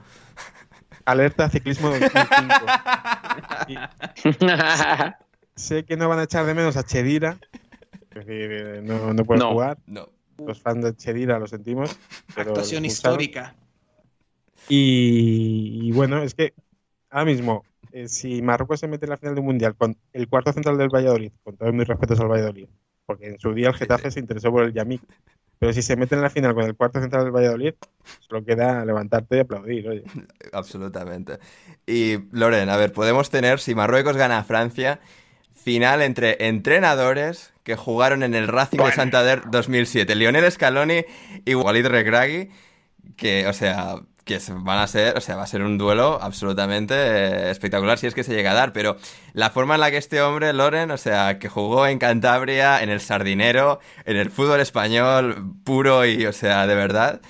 [1.05, 2.65] Alerta ciclismo 2005.
[5.55, 7.37] sé que no van a echar de menos a Chedira.
[8.83, 9.77] No, no puede jugar.
[9.85, 10.09] No.
[10.37, 11.97] Los fans de Chedira lo sentimos.
[12.35, 13.55] Actuación histórica.
[14.67, 16.53] y, bueno, es que
[17.09, 17.63] ahora mismo
[17.95, 20.89] eh, si Marruecos se mete en la final del Mundial con el cuarto central del
[20.89, 22.67] Valladolid, con todos mis respetos al Valladolid,
[23.05, 25.01] porque en su día el Getafe se interesó por el Yamik,
[25.59, 27.73] pero si se mete en la final con el cuarto central del Valladolid,
[28.19, 30.03] solo queda levantarte y aplaudir, oye.
[30.51, 31.39] Absolutamente.
[31.87, 34.99] Y Loren, a ver, podemos tener, si Marruecos gana a Francia,
[35.65, 40.13] final entre entrenadores que jugaron en el Racing de Santander 2007.
[40.13, 41.05] Lionel Scaloni
[41.43, 42.51] y Walid Regragui,
[43.17, 43.95] que, o sea,
[44.25, 48.05] que van a ser, o sea, va a ser un duelo absolutamente eh, espectacular si
[48.05, 48.97] es que se llega a dar, pero
[49.33, 52.89] la forma en la que este hombre, Loren, o sea, que jugó en Cantabria, en
[52.89, 57.21] el Sardinero, en el fútbol español puro y, o sea, de verdad,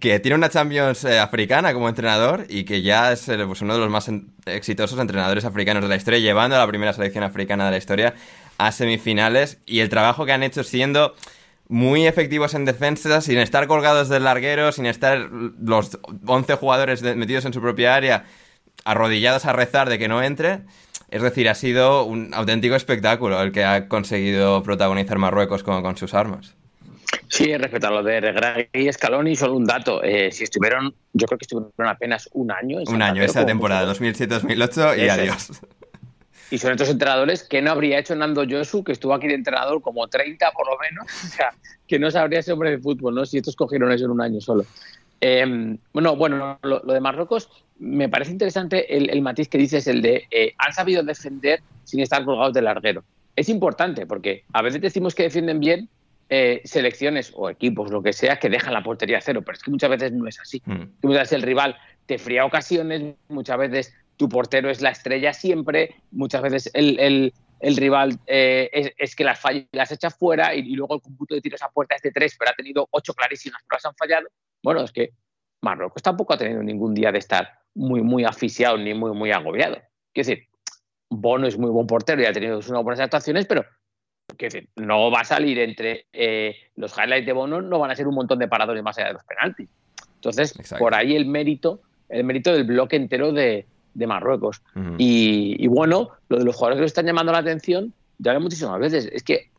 [0.00, 3.80] que tiene una Champions eh, africana como entrenador y que ya es pues, uno de
[3.80, 4.10] los más
[4.46, 8.14] exitosos entrenadores africanos de la historia, llevando a la primera selección africana de la historia
[8.58, 11.14] a semifinales y el trabajo que han hecho siendo
[11.68, 17.44] muy efectivos en defensa, sin estar colgados del larguero, sin estar los 11 jugadores metidos
[17.46, 18.24] en su propia área,
[18.84, 20.60] arrodillados a rezar de que no entre.
[21.10, 26.12] Es decir, ha sido un auténtico espectáculo el que ha conseguido protagonizar Marruecos con sus
[26.12, 26.54] armas.
[27.28, 30.02] Sí, respecto a lo de Regragui y Scaloni, solo un dato.
[30.02, 32.78] Eh, si estuvieron, yo creo que estuvieron apenas un año.
[32.86, 35.50] un año, esa temporada, 2007-2008 y adiós.
[36.50, 39.80] Y son estos entrenadores que no habría hecho Nando Josu, que estuvo aquí de entrenador
[39.82, 41.06] como 30 por lo menos.
[41.24, 41.52] O sea,
[41.86, 43.26] que no sabría ese hombre de fútbol, ¿no?
[43.26, 44.64] Si estos cogieron eso en un año solo.
[45.20, 47.48] Em, bueno, bueno, lo, de Marruecos
[47.78, 52.24] me parece interesante el, matiz que dices, el de eh, han sabido defender sin estar
[52.24, 53.02] colgados del larguero.
[53.34, 55.88] Es importante porque a veces decimos que defienden bien
[56.28, 59.62] eh, selecciones o equipos, lo que sea, que dejan la portería a cero, pero es
[59.62, 60.62] que muchas veces no es así.
[60.64, 60.84] Mm.
[61.02, 65.96] Muchas veces el rival te fría ocasiones, muchas veces tu portero es la estrella siempre,
[66.10, 69.40] muchas veces el, rival eh, es, que las,
[69.72, 72.50] las echa fuera y, luego el cómputo de tiros a puerta es de tres, pero
[72.50, 74.28] ha tenido ocho clarísimas, pero las han fallado.
[74.62, 75.10] Bueno, es que
[75.60, 79.76] Marruecos tampoco ha tenido ningún día de estar muy, muy asfixiado ni muy, muy agobiado.
[80.12, 80.48] Quiero decir,
[81.10, 83.64] Bono es muy buen portero y ha tenido unas buenas actuaciones, pero
[84.38, 88.08] decir, no va a salir entre eh, los highlights de Bono, no van a ser
[88.08, 89.68] un montón de paradores más allá de los penaltis.
[90.16, 94.62] Entonces, por ahí el mérito, el mérito del bloque entero de, de Marruecos.
[94.98, 98.80] y, bueno, lo de los jugadores que lo están llamando la atención, ya lo muchísimas
[98.80, 99.50] veces, es que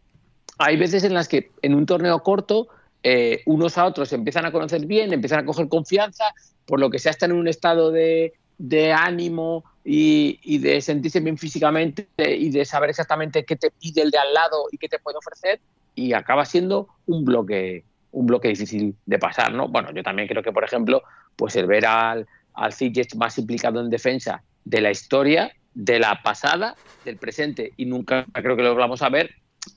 [0.58, 2.68] hay veces en las que en un torneo corto
[3.04, 6.24] eh, unos a otros se empiezan a conocer bien, empiezan a coger confianza,
[6.66, 11.20] por lo que sea están en un estado de, de ánimo y, y, de sentirse
[11.20, 14.90] bien físicamente y de saber exactamente qué te pide el de al lado y qué
[14.90, 15.62] te puede ofrecer
[15.94, 19.68] y acaba siendo un bloque un bloque difícil de pasar, ¿no?
[19.68, 21.04] Bueno, yo también creo que, por ejemplo,
[21.36, 26.22] pues el ver al, al Ziyech más implicado en defensa de la historia, de la
[26.24, 29.32] pasada, del presente y nunca creo que lo vamos a ver,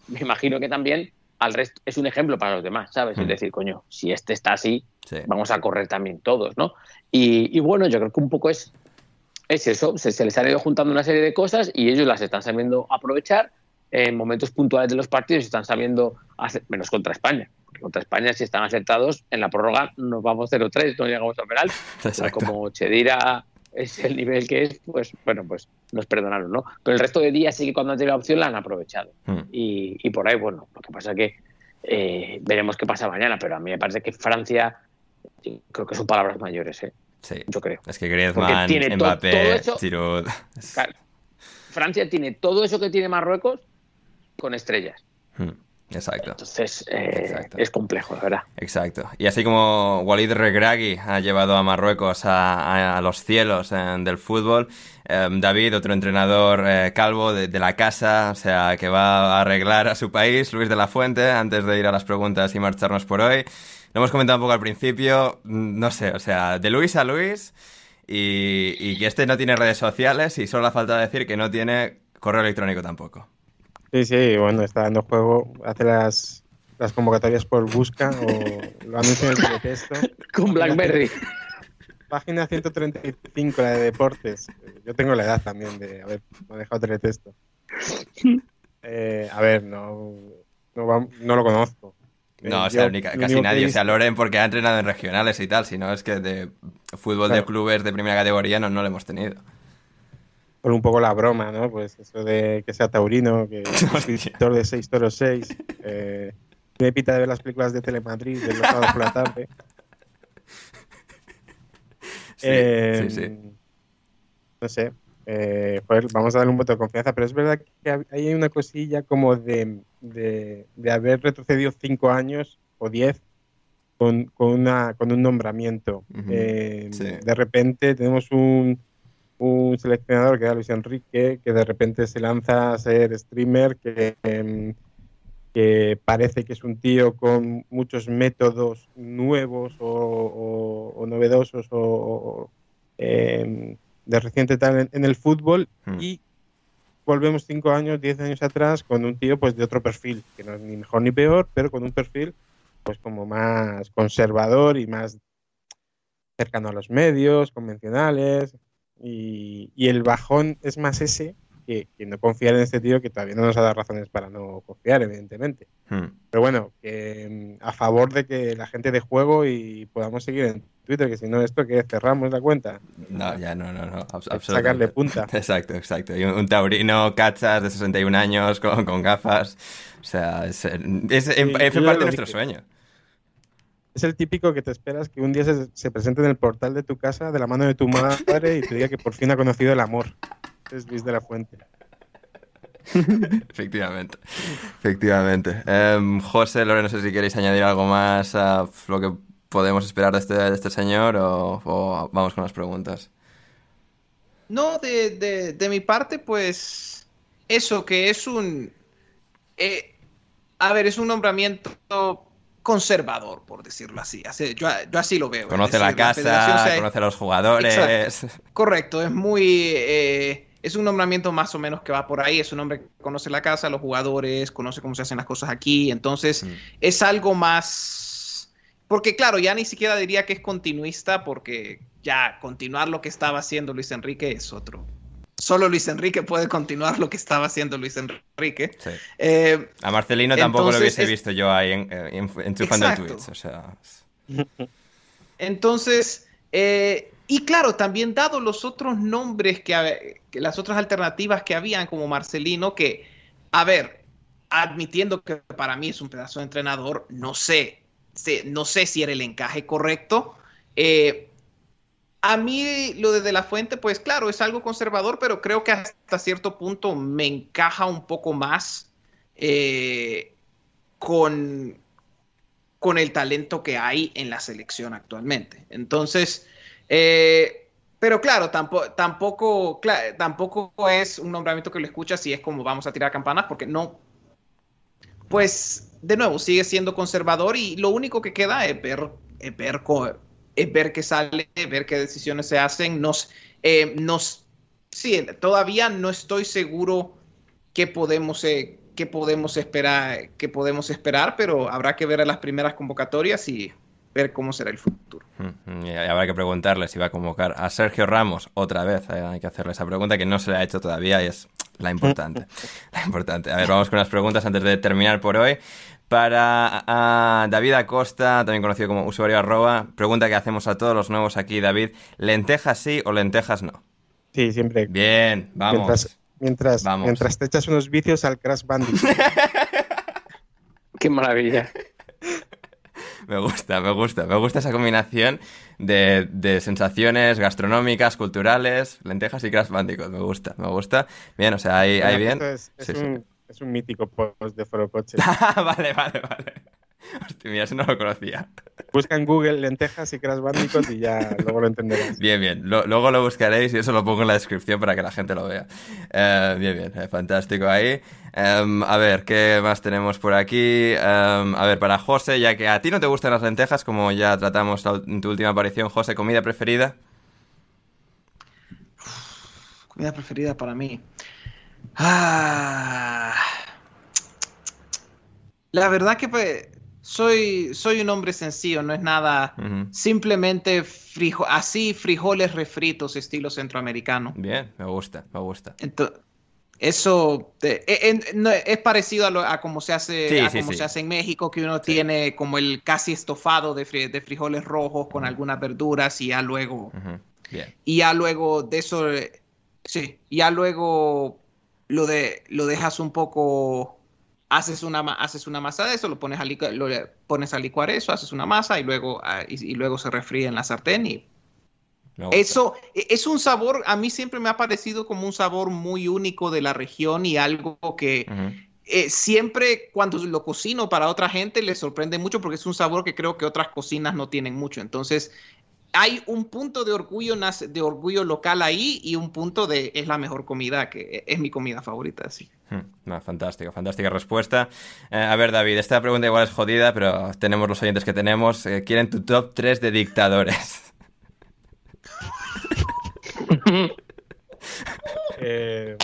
[0.06, 3.18] me imagino que también al resto es un ejemplo para los demás, ¿sabes?
[3.18, 3.28] Es mm.
[3.28, 4.84] decir, coño, si este está así,
[5.26, 6.74] vamos a correr también todos, ¿no?
[7.10, 8.72] Y, bueno, yo creo que un poco es,
[9.48, 12.20] es eso, se, se, les han ido juntando una serie de cosas y ellos las
[12.20, 13.50] están sabiendo aprovechar
[13.90, 17.48] en momentos puntuales de los partidos, están sabiendo hacer, menos contra España,
[17.80, 21.70] contra España, si están acertados, en la prórroga nos vamos 0-3, no llegamos a penal.
[22.32, 26.64] como Chedira es el nivel que es, pues bueno, pues nos perdonaron, ¿no?
[26.82, 29.12] Pero el resto de días sí que cuando han tenido la opción la han aprovechado.
[29.24, 29.42] Hmm.
[29.50, 31.36] Y, por ahí, bueno, lo que pasa que
[31.82, 34.76] eh, veremos qué pasa mañana, pero a mí me parece que Francia,
[35.72, 36.92] creo que son palabras mayores, ¿eh?
[37.22, 37.42] Sí.
[37.46, 37.80] Yo creo.
[37.86, 40.26] Es que Griezmann, tiene Mbappé, Giroud...
[41.70, 43.60] Francia tiene todo eso que tiene Marruecos
[44.36, 45.04] con estrellas.
[45.36, 45.50] Hmm.
[45.90, 46.30] Exacto.
[46.30, 48.42] Entonces eh, es complejo, la verdad.
[48.58, 49.08] Exacto.
[49.16, 54.68] Y así como Walid Regragui ha llevado a Marruecos a, los cielos eh, del fútbol,
[55.06, 59.88] em, David, otro entrenador eh, calvo de, la casa, o sea, que va a arreglar
[59.88, 63.06] a su país, Luis de la Fuente, antes de ir a las preguntas y marcharnos
[63.06, 63.44] por hoy.
[63.98, 67.02] Lo hemos comentado un poco al principio, mm, no sé, o sea, de Luis a
[67.02, 67.52] Luis,
[68.06, 71.50] y, y que este no tiene redes sociales y solo la falta decir que no
[71.50, 73.26] tiene correo electrónico tampoco.
[73.90, 76.44] Sí, sí, bueno, está dando juego, hace las,
[76.78, 79.96] las convocatorias por busca o lo anuncia en el teletexto.
[80.32, 81.10] Con Blackberry.
[82.08, 84.46] Página 135, la de deportes.
[84.86, 87.34] Yo tengo la edad también de haber manejado teletexto.
[88.80, 90.14] Eh, a ver, no,
[90.76, 91.97] no, no lo conozco.
[92.42, 93.66] No, o sea, casi nadie.
[93.66, 96.50] O sea, Loren porque ha entrenado en regionales y tal, si no es que de
[96.96, 99.42] fútbol de clubes de primera categoría no, no lo hemos tenido
[100.60, 101.70] por un poco la broma, ¿no?
[101.70, 106.32] Pues eso de que sea taurino, que es escritor de seis toros seis, eh,
[106.78, 109.48] me pita de ver las películas de Telemadrid de los sábados por la tarde.
[112.40, 113.36] Eh,
[114.60, 114.92] no sé,
[115.30, 115.82] eh,
[116.14, 119.36] vamos a darle un voto de confianza, pero es verdad que hay una cosilla como
[119.36, 123.20] de, de, haber retrocedido cinco años o diez
[123.98, 126.02] con, con, una, con un nombramiento.
[126.30, 126.88] Eh,
[127.22, 128.78] de repente tenemos un,
[129.36, 134.16] un seleccionador que era Luis Enrique, que de repente se lanza a ser streamer, que,
[134.22, 134.72] em,
[135.52, 142.48] que parece que es un tío con muchos métodos nuevos o, novedosos o,
[142.96, 143.76] em,
[144.08, 145.98] de reciente tal en, el fútbol hmm.
[146.00, 146.20] y
[147.04, 150.54] volvemos cinco años, diez años atrás con un tío pues de otro perfil, que no
[150.54, 152.34] es ni mejor ni peor, pero con un perfil
[152.82, 155.18] pues como más conservador y más
[156.38, 158.56] cercano a los medios convencionales.
[159.00, 161.36] Y, y el bajón es más ese
[161.68, 164.30] que, que, no confiar en este tío que todavía no nos ha dado razones para
[164.30, 165.66] no confiar, evidentemente.
[165.90, 166.06] Hmm.
[166.30, 170.46] Pero bueno, que, mm, a favor de que la gente de juego y podamos seguir
[170.46, 172.80] en Twitter, que si no, esto que cerramos la cuenta.
[173.10, 173.98] No, ya no, no, no.
[174.06, 175.26] abs- sacarle punta.
[175.32, 176.16] Exacto, exacto.
[176.16, 179.58] Y un, taurino, cachas de 61 años con, con gafas.
[180.00, 182.26] O sea, es, es, es- parte de nuestro dije.
[182.26, 182.62] sueño.
[183.94, 186.72] Es el típico que te esperas que un día se, se presente en el portal
[186.72, 189.30] de tu casa de la mano de tu madre y te diga que por fin
[189.32, 190.14] ha conocido el amor.
[190.70, 191.58] Es Luis de la Fuente.
[193.50, 194.18] Efectivamente.
[194.78, 195.62] Efectivamente.
[195.66, 199.12] Em, José, Lore, no sé si queréis añadir algo más a lo que
[199.48, 203.10] podemos esperar de este, de este señor o, o vamos con las preguntas.
[204.48, 207.06] No, de, de, de mi parte, pues
[207.48, 208.72] eso, que es un...
[209.58, 209.94] eh,
[210.58, 211.70] a ver, es un nombramiento
[212.62, 214.22] conservador, por decirlo así.
[214.26, 215.48] Así- yo, yo así lo veo.
[215.48, 217.76] Conoce la decir, casa, conoce a los jugadores.
[217.76, 218.42] Exacto.
[218.54, 219.72] Correcto, es muy...
[219.74, 222.40] eh, es un nombramiento más o menos que va por ahí.
[222.40, 225.50] Es un hombre que conoce la casa, los jugadores, conoce cómo se hacen las cosas
[225.50, 225.90] aquí.
[225.90, 226.48] Entonces, Mm.
[226.80, 228.52] es algo más...
[228.88, 233.38] Porque claro, ya ni siquiera diría que es continuista, porque ya continuar lo que estaba
[233.38, 234.86] haciendo Luis Enrique es otro.
[235.36, 238.70] Solo Luis Enrique puede continuar lo que estaba haciendo Luis Enrique.
[238.78, 238.90] Sí.
[239.18, 243.28] Eh, A Marcelino tampoco lo hubiese es- visto yo ahí en, eh, en- tweets.
[243.28, 243.76] O sea,
[245.38, 251.86] Entonces, eh, y claro, también dado los otros nombres que, las otras alternativas que habían,
[251.86, 253.06] como Marcelino, que,
[253.52, 254.04] a ver,
[254.50, 257.82] admitiendo que para mí es un pedazo de entrenador, no sé,
[258.14, 260.36] sé- no sé si era el encaje correcto.
[260.76, 261.30] Eh,
[262.22, 265.72] a mí lo de De La Fuente, pues claro, es algo conservador, pero creo que
[265.72, 268.92] hasta cierto punto me encaja un poco más
[269.36, 270.34] eh,
[270.98, 271.78] con,
[272.78, 275.66] con el talento que hay en la selección actualmente.
[275.70, 276.46] Entonces,
[276.88, 277.68] eh,
[277.98, 279.80] pero claro, tampoco, tampoco,
[280.16, 283.66] tampoco es un nombramiento que lo escuchas y es como vamos a tirar campanas, porque
[283.66, 283.98] no.
[285.28, 289.10] Pues, de nuevo, sigue siendo conservador y lo único que queda es ver,
[289.56, 289.82] ver,
[290.72, 293.00] ver qué sale, ver qué decisiones se hacen.
[293.00, 293.30] Nos,
[293.62, 294.46] eh, nos,
[294.90, 297.18] sí, todavía no estoy seguro
[297.72, 302.38] qué podemos, eh, qué podemos esperar, qué podemos esperar, pero habrá que ver a las
[302.38, 303.72] primeras convocatorias y
[304.14, 305.26] ver cómo será el futuro.
[305.38, 309.08] mm, y habrá que preguntarle si va a convocar a Sergio Ramos otra vez.
[309.10, 311.48] Eh, hay que hacerle esa pregunta que no se le ha hecho todavía y es
[311.78, 312.46] la importante.
[312.92, 313.52] la importante.
[313.52, 315.58] A ver, vamos con las preguntas antes de terminar por hoy.
[316.08, 321.36] Para David Acosta, también conocido como usuario arroba, pregunta que hacemos a todos los nuevos
[321.36, 321.90] aquí, David.
[322.16, 323.84] ¿Lentejas sí o lentejas no?
[324.32, 324.86] Sí, siempre.
[324.86, 325.74] Bien, vamos.
[325.86, 327.04] Mientras, mientras, Vamos.
[327.06, 329.00] mientras te echas unos vicios al Crash Bandicoot.
[330.98, 331.70] Qué maravilla.
[333.28, 335.38] Me gusta, me gusta, me gusta esa combinación
[335.78, 340.10] de, de sensaciones gastronómicas, culturales, lentejas y Crash Bandicoot.
[340.10, 341.06] Me gusta, me gusta.
[341.36, 342.42] Bien, o sea, ahí, ahí bien.
[342.42, 343.06] Es, es Sí, sí.
[343.06, 345.34] un, es un mítico post de Foro Coches.
[345.56, 346.57] vale, vale, vale.
[347.26, 348.48] Hostia, mira, eso no lo conocía.
[348.92, 352.18] Busca en Google lentejas y Crash Bandicoot y ya luego lo entenderás.
[352.18, 352.68] Bien, bien.
[352.68, 355.34] Lo- luego lo buscaréis y eso lo pongo en la descripción para que la gente
[355.34, 355.66] lo vea.
[356.10, 356.92] Eh, bien, bien.
[356.96, 358.00] eh, fantástico ahí.
[358.32, 360.92] Em, a ver, ¿qué más tenemos por aquí?
[360.94, 364.10] Em, a ver, para José, ya que a ti no te gustan las lentejas, como
[364.12, 366.96] ya tratamos en tu última aparición, José, ¿comida preferida?
[369.88, 371.00] Comida preferida para mí.
[371.96, 373.34] Ah.
[375.72, 376.68] La verdad que pues,
[377.08, 379.54] soy, soy un hombre sencillo, no es nada.
[379.90, 384.34] Simplemente frijo- así frijoles refritos estilo centroamericano.
[384.36, 385.74] Bien, me gusta, me gusta.
[385.78, 386.12] Ento-
[386.78, 390.72] eso eh, no, es parecido a, lo- a como se hace Sí, a sí, como
[390.72, 390.78] sí.
[390.78, 394.64] se hace en México, que uno tiene como el casi estofado de, fri- de frijoles
[394.64, 396.92] rojos con algunas verduras y ya luego
[397.50, 397.74] Bien.
[397.86, 399.06] y ya luego de eso,
[399.82, 401.40] sí, ya luego
[401.88, 403.97] lo de lo dejas un poco,
[404.50, 407.58] haces una haces una masa de eso, lo pones a licuar, lo le- pones a
[407.58, 410.64] licuar eso, haces una masa y luego ah, y, y luego se refríe en la
[410.64, 411.26] sartén y
[412.30, 416.08] eso e- es un sabor, a mí siempre me ha parecido como un sabor muy
[416.08, 418.32] único de la región y algo que
[418.86, 423.04] eh, siempre cuando lo cocino para otra gente les sorprende mucho porque es un sabor
[423.04, 424.80] que creo que otras cocinas no tienen mucho.
[424.80, 425.32] Entonces,
[425.92, 430.18] hay un punto de orgullo, de orgullo local ahí y un punto de es la
[430.18, 432.24] mejor comida, que es mi comida favorita.
[432.26, 432.50] Así.
[432.70, 434.68] Hmm, no, fantástico, fantástica respuesta.
[435.10, 438.66] Eh, a ver, David, esta pregunta igual es jodida, pero tenemos los oyentes que tenemos.
[438.66, 440.92] Eh, quieren tu top 3 de dictadores.
[445.40, 445.96] Eh,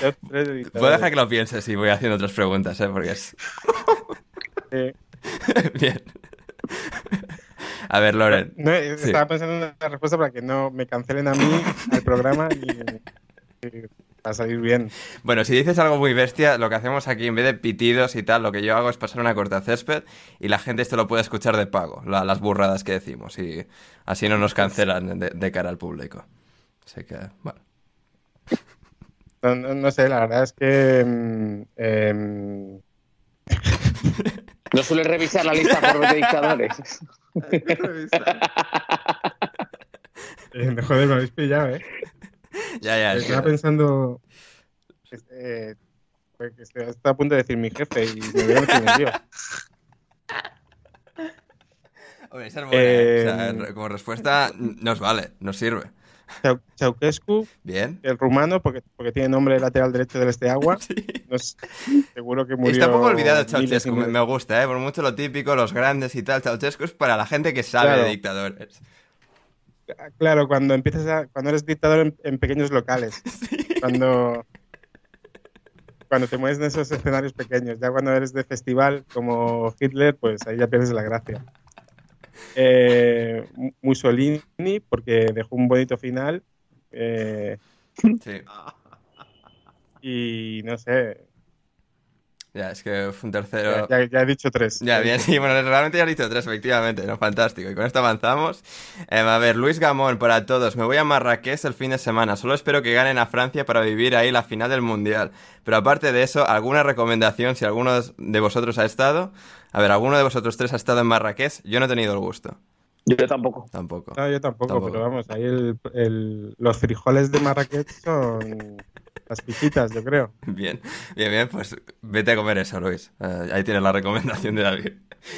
[0.00, 0.96] Top tres de Puedo dictadores.
[0.98, 2.88] dejar que lo pienses y voy haciendo otras preguntas, ¿eh?
[2.88, 3.36] Porque es...
[4.74, 4.94] Eh,
[5.74, 6.02] Bien.
[7.92, 8.54] A ver, Loren.
[8.56, 9.04] no, Sí.
[9.06, 11.62] Estaba pensando en una respuesta para que no me cancelen a mí
[11.92, 13.82] al programa y, y
[14.22, 14.90] para salir bien.
[15.24, 18.22] Bueno, si dices algo muy bestia, lo que hacemos aquí, en vez de pitidos y
[18.22, 20.04] tal, lo que yo hago es pasar una corta césped
[20.40, 23.66] y la gente esto lo puede escuchar de pago, la- las burradas que decimos, y
[24.06, 26.24] así no nos cancelan de, de cara al público.
[26.86, 27.60] Así que, bueno.
[29.42, 32.80] No, no- no sé, la verdad es que mm, em,
[34.72, 37.00] No suele revisar la lista por de dictadores.
[40.54, 41.84] eh, joder, me habéis pillado, ¿eh?
[42.80, 43.14] Ya, ya.
[43.14, 44.20] es Estaba que- pensando.
[45.30, 45.74] eh,
[46.36, 48.88] pues, que está a punto de decir mi jefe y me voy a meter en
[48.88, 49.08] el lío.
[52.30, 53.20] Hombre, esa es buena, ¿eh?
[53.20, 55.90] O sea, Eh, como respuesta nos vale, nos sirve.
[56.76, 57.98] Ceausescu, Bien.
[58.02, 60.78] el rumano, porque, porque tiene nombre lateral derecho del este agua.
[61.32, 61.56] No sé,
[62.12, 62.72] seguro que murió.
[62.72, 64.66] Está un poco olvidado Ceausescu, me, gusta, ¿eh?
[64.66, 67.86] Por mucho lo típico, los grandes y tal, Ceausescu es para la gente que sabe
[67.88, 68.02] Claro.
[68.02, 68.80] de dictadores.
[70.18, 73.22] Claro, cuando empiezas a, cuando eres dictador en, en pequeños locales.
[73.80, 74.46] Cuando,
[76.06, 77.80] cuando te mueves en esos escenarios pequeños.
[77.80, 81.44] Ya cuando eres de festival como Hitler, pues ahí ya pierdes la gracia.
[82.54, 83.44] Eh,
[83.80, 84.40] Mussolini,
[84.88, 86.42] porque dejó un bonito final.
[86.90, 87.56] eh,
[88.22, 88.40] Sí.
[90.00, 91.26] y no sé.
[92.54, 93.88] Ya, es que fue un tercero.
[93.88, 94.80] Ya, ya- ya he dicho tres.
[94.80, 97.70] Ya, bien, sí, bueno, realmente ya he dicho tres, efectivamente, no, fantástico.
[97.70, 98.62] Y con esto avanzamos.
[99.08, 102.36] Em, a ver, Luis Gamón, para todos, me voy a Marrakech el fin de semana.
[102.36, 105.30] Solo espero que ganen a Francia para vivir ahí la final del Mundial.
[105.64, 109.32] Pero aparte de eso, ¿alguna recomendación si alguno de vosotros ha estado?
[109.72, 111.62] A ver, ¿alguno de vosotros tres ha estado en Marrakech?
[111.64, 112.58] Yo no he tenido el gusto.
[113.06, 113.66] Yo tampoco.
[113.72, 114.12] Tampoco.
[114.16, 114.92] No, yo tampoco, Tampoco.
[114.92, 118.76] pero vamos, ahí el- el- los frijoles de Marrakech son
[119.28, 120.32] las pijitas, yo creo.
[120.46, 120.80] Bien,
[121.16, 123.10] bien, bien, pues vete a comer eso, Luis.
[123.20, 124.92] Eh, ahí tienes la recomendación de David.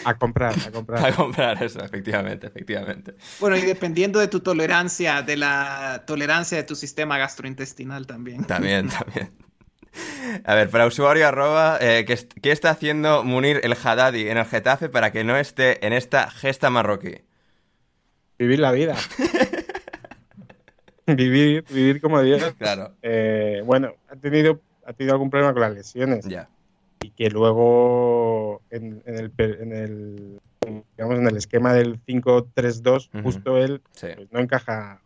[0.04, 1.04] A comprar, a comprar.
[1.06, 3.14] A comprar eso, efectivamente, efectivamente.
[3.38, 8.44] Bueno, y dependiendo de tu tolerancia, de la tolerancia de tu sistema gastrointestinal también.
[8.44, 9.30] También, también.
[10.44, 14.46] A ver, para usuario arroba, eh, ¿qué, qué está haciendo Munir el Haddadi en el
[14.46, 17.22] Getafe para que no esté en esta gesta marroquí?
[18.38, 18.96] Vivir la vida.
[21.16, 22.42] vivir, vivir como Dios.
[22.58, 22.92] Claro.
[23.02, 26.24] Eh, bueno, ha tenido, ha tenido algún problema con las lesiones.
[26.26, 26.48] Ya.
[27.02, 30.40] Y que luego en, en el, en el
[30.96, 33.22] digamos en el esquema del 5-3-2, Ujú.
[33.22, 34.06] justo él Sí.
[34.16, 35.00] pues, no encaja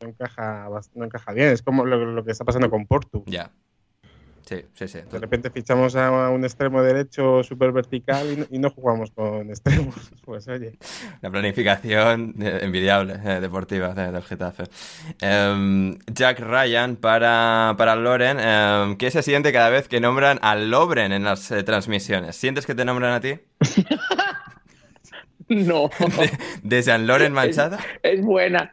[0.00, 1.48] no encaja no encaja bien.
[1.50, 3.22] Es como lo, lo que está pasando con Portu.
[3.26, 3.50] Ya.
[4.46, 4.98] Sí, sí, sí.
[5.10, 9.48] De repente fichamos a un extremo derecho súper vertical y no, y no jugamos con
[9.50, 9.94] extremos.
[10.22, 10.76] Pues oye.
[11.22, 14.64] La planificación eh, envidiable eh, deportiva de- del Getafe.
[15.20, 18.38] Em, Jack Ryan para, para Loren.
[18.38, 22.36] em, ¿Qué se siente cada vez que nombran a Lobren en las eh, transmisiones?
[22.36, 23.38] ¿Sientes que te nombran a ti?
[25.48, 25.90] No.
[26.62, 27.78] ¿De Jean Loren Manchada?
[28.02, 28.72] Es buena.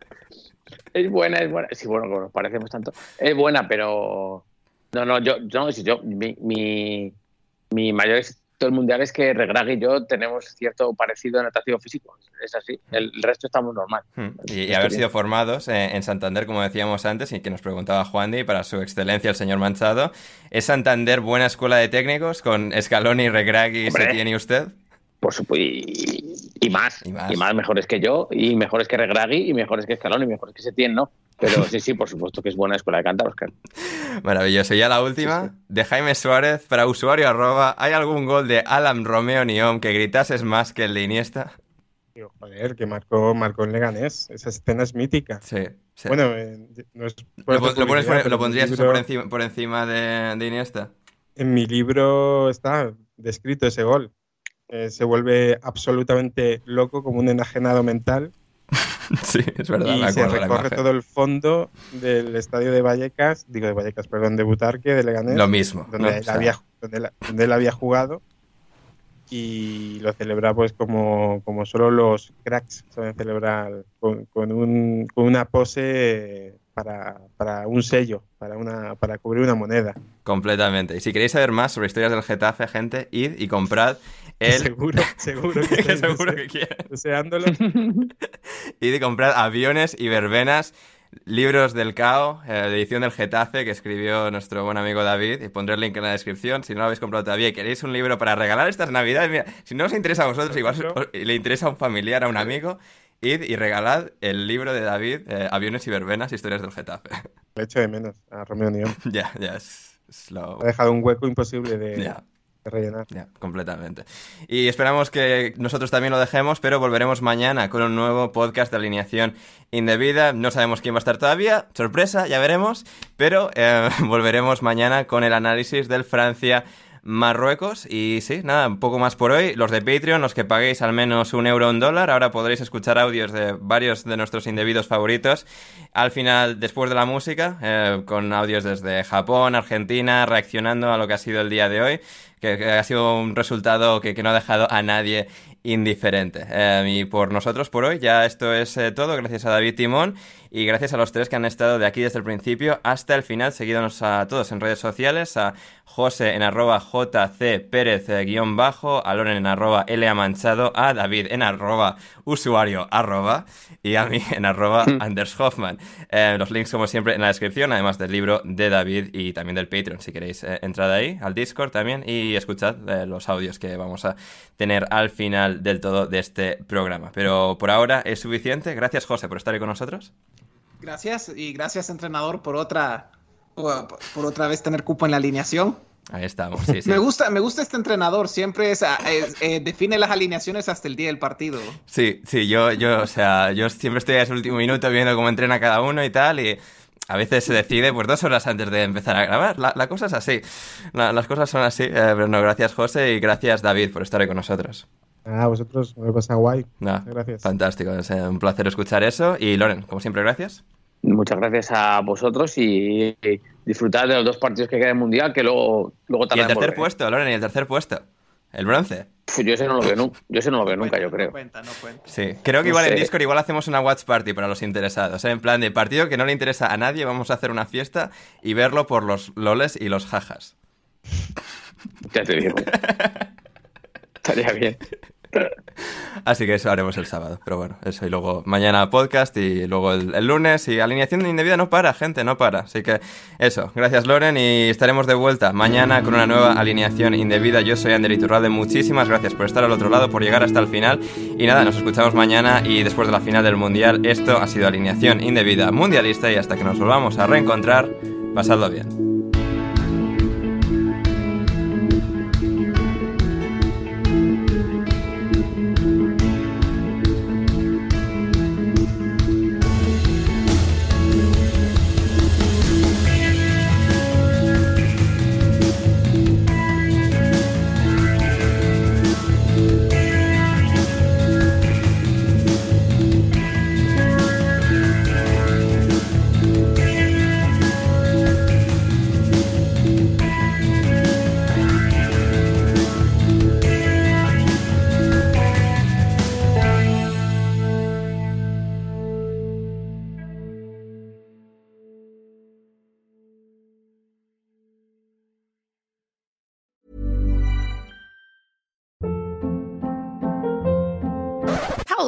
[0.93, 1.67] Es buena, es buena.
[1.71, 2.93] Sí, bueno, como nos parecemos tanto.
[3.17, 4.45] Es buena, pero.
[4.93, 7.13] No, no, yo, yo, si yo mi, mi,
[7.69, 11.79] mi mayor éxito del mundial es que Regragui y yo tenemos cierto parecido en atractivo
[11.79, 12.17] físico.
[12.43, 12.79] Es así.
[12.91, 14.03] El, el resto estamos normal.
[14.15, 14.29] Hmm.
[14.45, 14.99] Y, y haber bien.
[14.99, 18.81] sido formados en Santander, como decíamos antes, y que nos preguntaba Juan Di, para su
[18.81, 20.11] excelencia el señor Manchado.
[20.49, 24.05] ¿Es Santander buena escuela de técnicos con Scaloni, Regragui, Hombre.
[24.05, 24.67] Setién y usted?
[25.21, 25.63] Por supuesto.
[25.63, 27.01] Y, y más.
[27.05, 27.37] Y Y más.
[27.37, 27.55] más.
[27.55, 30.93] mejores que yo, y mejores que Regragui, y mejores que Scaloni, y mejores que Setién,
[30.93, 31.11] ¿no?
[31.39, 33.49] Pero sí, sí, por supuesto que es buena escuela de cantar, Oscar.
[34.23, 34.73] Maravilloso.
[34.73, 39.05] Y ya la última, de Jaime Suárez, para usuario arroba, ¿hay algún gol de Alan
[39.05, 41.53] Romeo Niom que gritases más que el de Iniesta?
[42.13, 44.29] Digo, joder, que marcó, marcó en Leganés.
[44.29, 45.39] Esa escena es mítica.
[45.41, 45.63] Sí.
[45.95, 46.07] sí.
[46.09, 46.57] Bueno, eh,
[46.93, 50.35] no es ¿Lo, lo pones por- pero lo pondrías libro- por encima, por encima de,
[50.35, 50.89] de Iniesta?
[51.35, 54.11] En mi libro está descrito ese gol.
[54.71, 58.31] Eh, se vuelve absolutamente loco, como un enajenado mental,
[59.23, 63.67] Sí, es verdad, y se la recorre todo el fondo del estadio de Vallecas, digo
[63.67, 65.35] de Vallecas, perdón, de Butarque, de Leganés.
[65.35, 66.13] Lo mismo, Donde, ¿no?
[66.15, 68.21] él, O sea- había, donde, él, donde él había jugado.
[69.29, 75.25] Y lo celebra pues como, como solo los cracks saben celebrar, con, con un, con
[75.25, 79.93] una pose para, para un sello, para, una, para cubrir una moneda.
[80.23, 80.95] Completamente.
[80.95, 83.97] Y si queréis saber más sobre historias del Getafe, gente, id y comprad
[84.39, 84.53] el...
[84.61, 86.77] Seguro, seguro que, que seguro dese- que quieren.
[86.89, 87.45] deseándolo.
[88.79, 90.73] Id y comprad Aviones y Verbenas,
[91.25, 95.49] libros del CAO, eh, de edición del Getafe, que escribió nuestro buen amigo David, y
[95.49, 96.63] pondré el link en la descripción.
[96.63, 99.45] Si no lo habéis comprado todavía y queréis un libro para regalar estas navidades, mira,
[99.63, 102.27] si no os interesa a vosotros, igual os- os- le interesa a un familiar, a
[102.27, 102.79] un amigo,
[103.21, 107.09] id y regalad el libro de David, eh, Aviones y Verbenas, historias del Getafe.
[107.55, 108.95] Le echo de menos a Romeo Nión.
[109.05, 109.57] ya, ya,
[110.61, 112.13] Ha dejado un hueco imposible de,
[112.63, 113.07] rellenar.
[113.39, 114.05] Completamente.
[114.47, 118.77] Y esperamos que nosotros también lo dejemos, pero volveremos mañana con un nuevo podcast de
[118.77, 119.33] alineación
[119.71, 120.33] indebida.
[120.33, 122.85] No sabemos quién va a estar todavía, sorpresa, ya veremos,
[123.17, 126.65] pero eh, volveremos mañana con el análisis del Francia.
[127.03, 127.85] Marruecos.
[127.89, 129.55] Y sí, nada, un poco más por hoy.
[129.55, 132.61] Los de Patreon, los que paguéis al menos un euro o un dólar, ahora podréis
[132.61, 135.45] escuchar audios de varios de nuestros indebidos favoritos.
[135.93, 141.07] Al final, después de la música, eh, con audios desde Japón, Argentina, reaccionando a lo
[141.07, 142.01] que ha sido el día de hoy
[142.41, 145.27] que, ha sido un resultado que, no ha dejado a nadie
[145.63, 146.45] indiferente.
[146.49, 149.15] Em, y por nosotros, por hoy, ya esto es eh, todo.
[149.15, 150.15] Gracias a David Timón
[150.53, 153.23] y gracias a los tres que han estado de aquí desde el principio hasta el
[153.23, 153.53] final.
[153.53, 155.53] Seguidnos a todos en redes sociales, a
[155.85, 160.93] José en arroba JC Pérez eh, guion bajo, a Loren en arroba LA Manchado, a
[160.93, 161.95] David en arroba
[162.25, 163.45] usuario arroba
[163.81, 165.01] y a mí en arroba mm.
[165.01, 165.77] Anders Hoffman.
[166.09, 169.55] Eh, los links como siempre en la descripción, además del libro de David y también
[169.55, 172.75] del Patreon, si queréis eh, entrar ahí, al Discord también y escuchad
[173.07, 174.17] los audios que vamos a
[174.57, 177.11] tener al final del todo de este programa.
[177.13, 178.75] Pero por ahora es suficiente.
[178.75, 180.13] Gracias José por estar ahí con nosotros.
[180.81, 183.11] Gracias y gracias entrenador por otra
[183.55, 185.77] por, otra vez tener cupo en la alineación.
[186.11, 188.83] Ahí estamos, sí, me, gusta, me gusta este entrenador, siempre es,
[189.41, 191.59] eh, define las alineaciones hasta el día del partido.
[191.85, 195.29] Sí, sí, yo, yo, o sea, yo siempre estoy a ese último minuto viendo cómo
[195.29, 196.57] entrena cada uno y tal, y
[197.07, 199.59] a veces se decide pues dos horas antes de empezar a grabar.
[199.59, 200.41] La, cosa es así,
[200.91, 204.27] las cosas son así, eh, pero no, gracias José y gracias David por estar ahí
[204.27, 204.87] con nosotros.
[205.23, 206.65] Ah, vosotros, me pasa guay.
[206.79, 207.41] gracias.
[207.41, 209.35] Fantástico, es un placer escuchar eso.
[209.39, 210.63] Y Loren, como siempre, gracias.
[211.03, 213.17] Muchas gracias a vosotros y
[213.65, 216.75] disfrutar de los dos partidos que quedan en Mundial, que luego, luego Y el tercer
[216.75, 218.01] puesto, Loren, y el tercer puesto.
[218.53, 219.07] El bronce.
[219.43, 221.27] yo ese no lo veo, nunca, yo ese no lo veo nunca, yo creo.
[221.27, 222.03] No cuenta, no cuenta.
[222.05, 225.23] Sí, creo que igual en Discord igual hacemos una watch party para los interesados.
[225.23, 225.31] ¿eh?
[225.31, 228.11] En plan de partido que no le interesa a nadie, vamos a hacer una fiesta
[228.43, 230.57] y verlo por los loles y los jajas.
[232.13, 232.55] Ya te digo.
[234.23, 234.77] Estaría bien.
[236.25, 237.39] Así que eso haremos el sábado.
[237.43, 238.05] Pero bueno, eso.
[238.05, 240.67] Y luego mañana podcast y luego el, lunes.
[240.67, 242.59] Y alineación indebida no para, gente, no para.
[242.59, 242.99] Así que
[243.39, 243.71] eso.
[243.75, 244.37] Gracias, Loren.
[244.37, 247.61] Y estaremos de vuelta mañana con una nueva alineación indebida.
[247.61, 248.49] Yo soy Ander Iturralde.
[248.49, 250.99] Muchísimas gracias por estar al otro lado, por llegar hasta el final.
[251.37, 252.61] Y nada, nos escuchamos mañana.
[252.63, 256.31] Y después de la final del Mundial, esto ha sido alineación indebida mundialista.
[256.31, 257.89] Y hasta que nos volvamos a reencontrar,
[258.35, 259.10] pasadlo bien.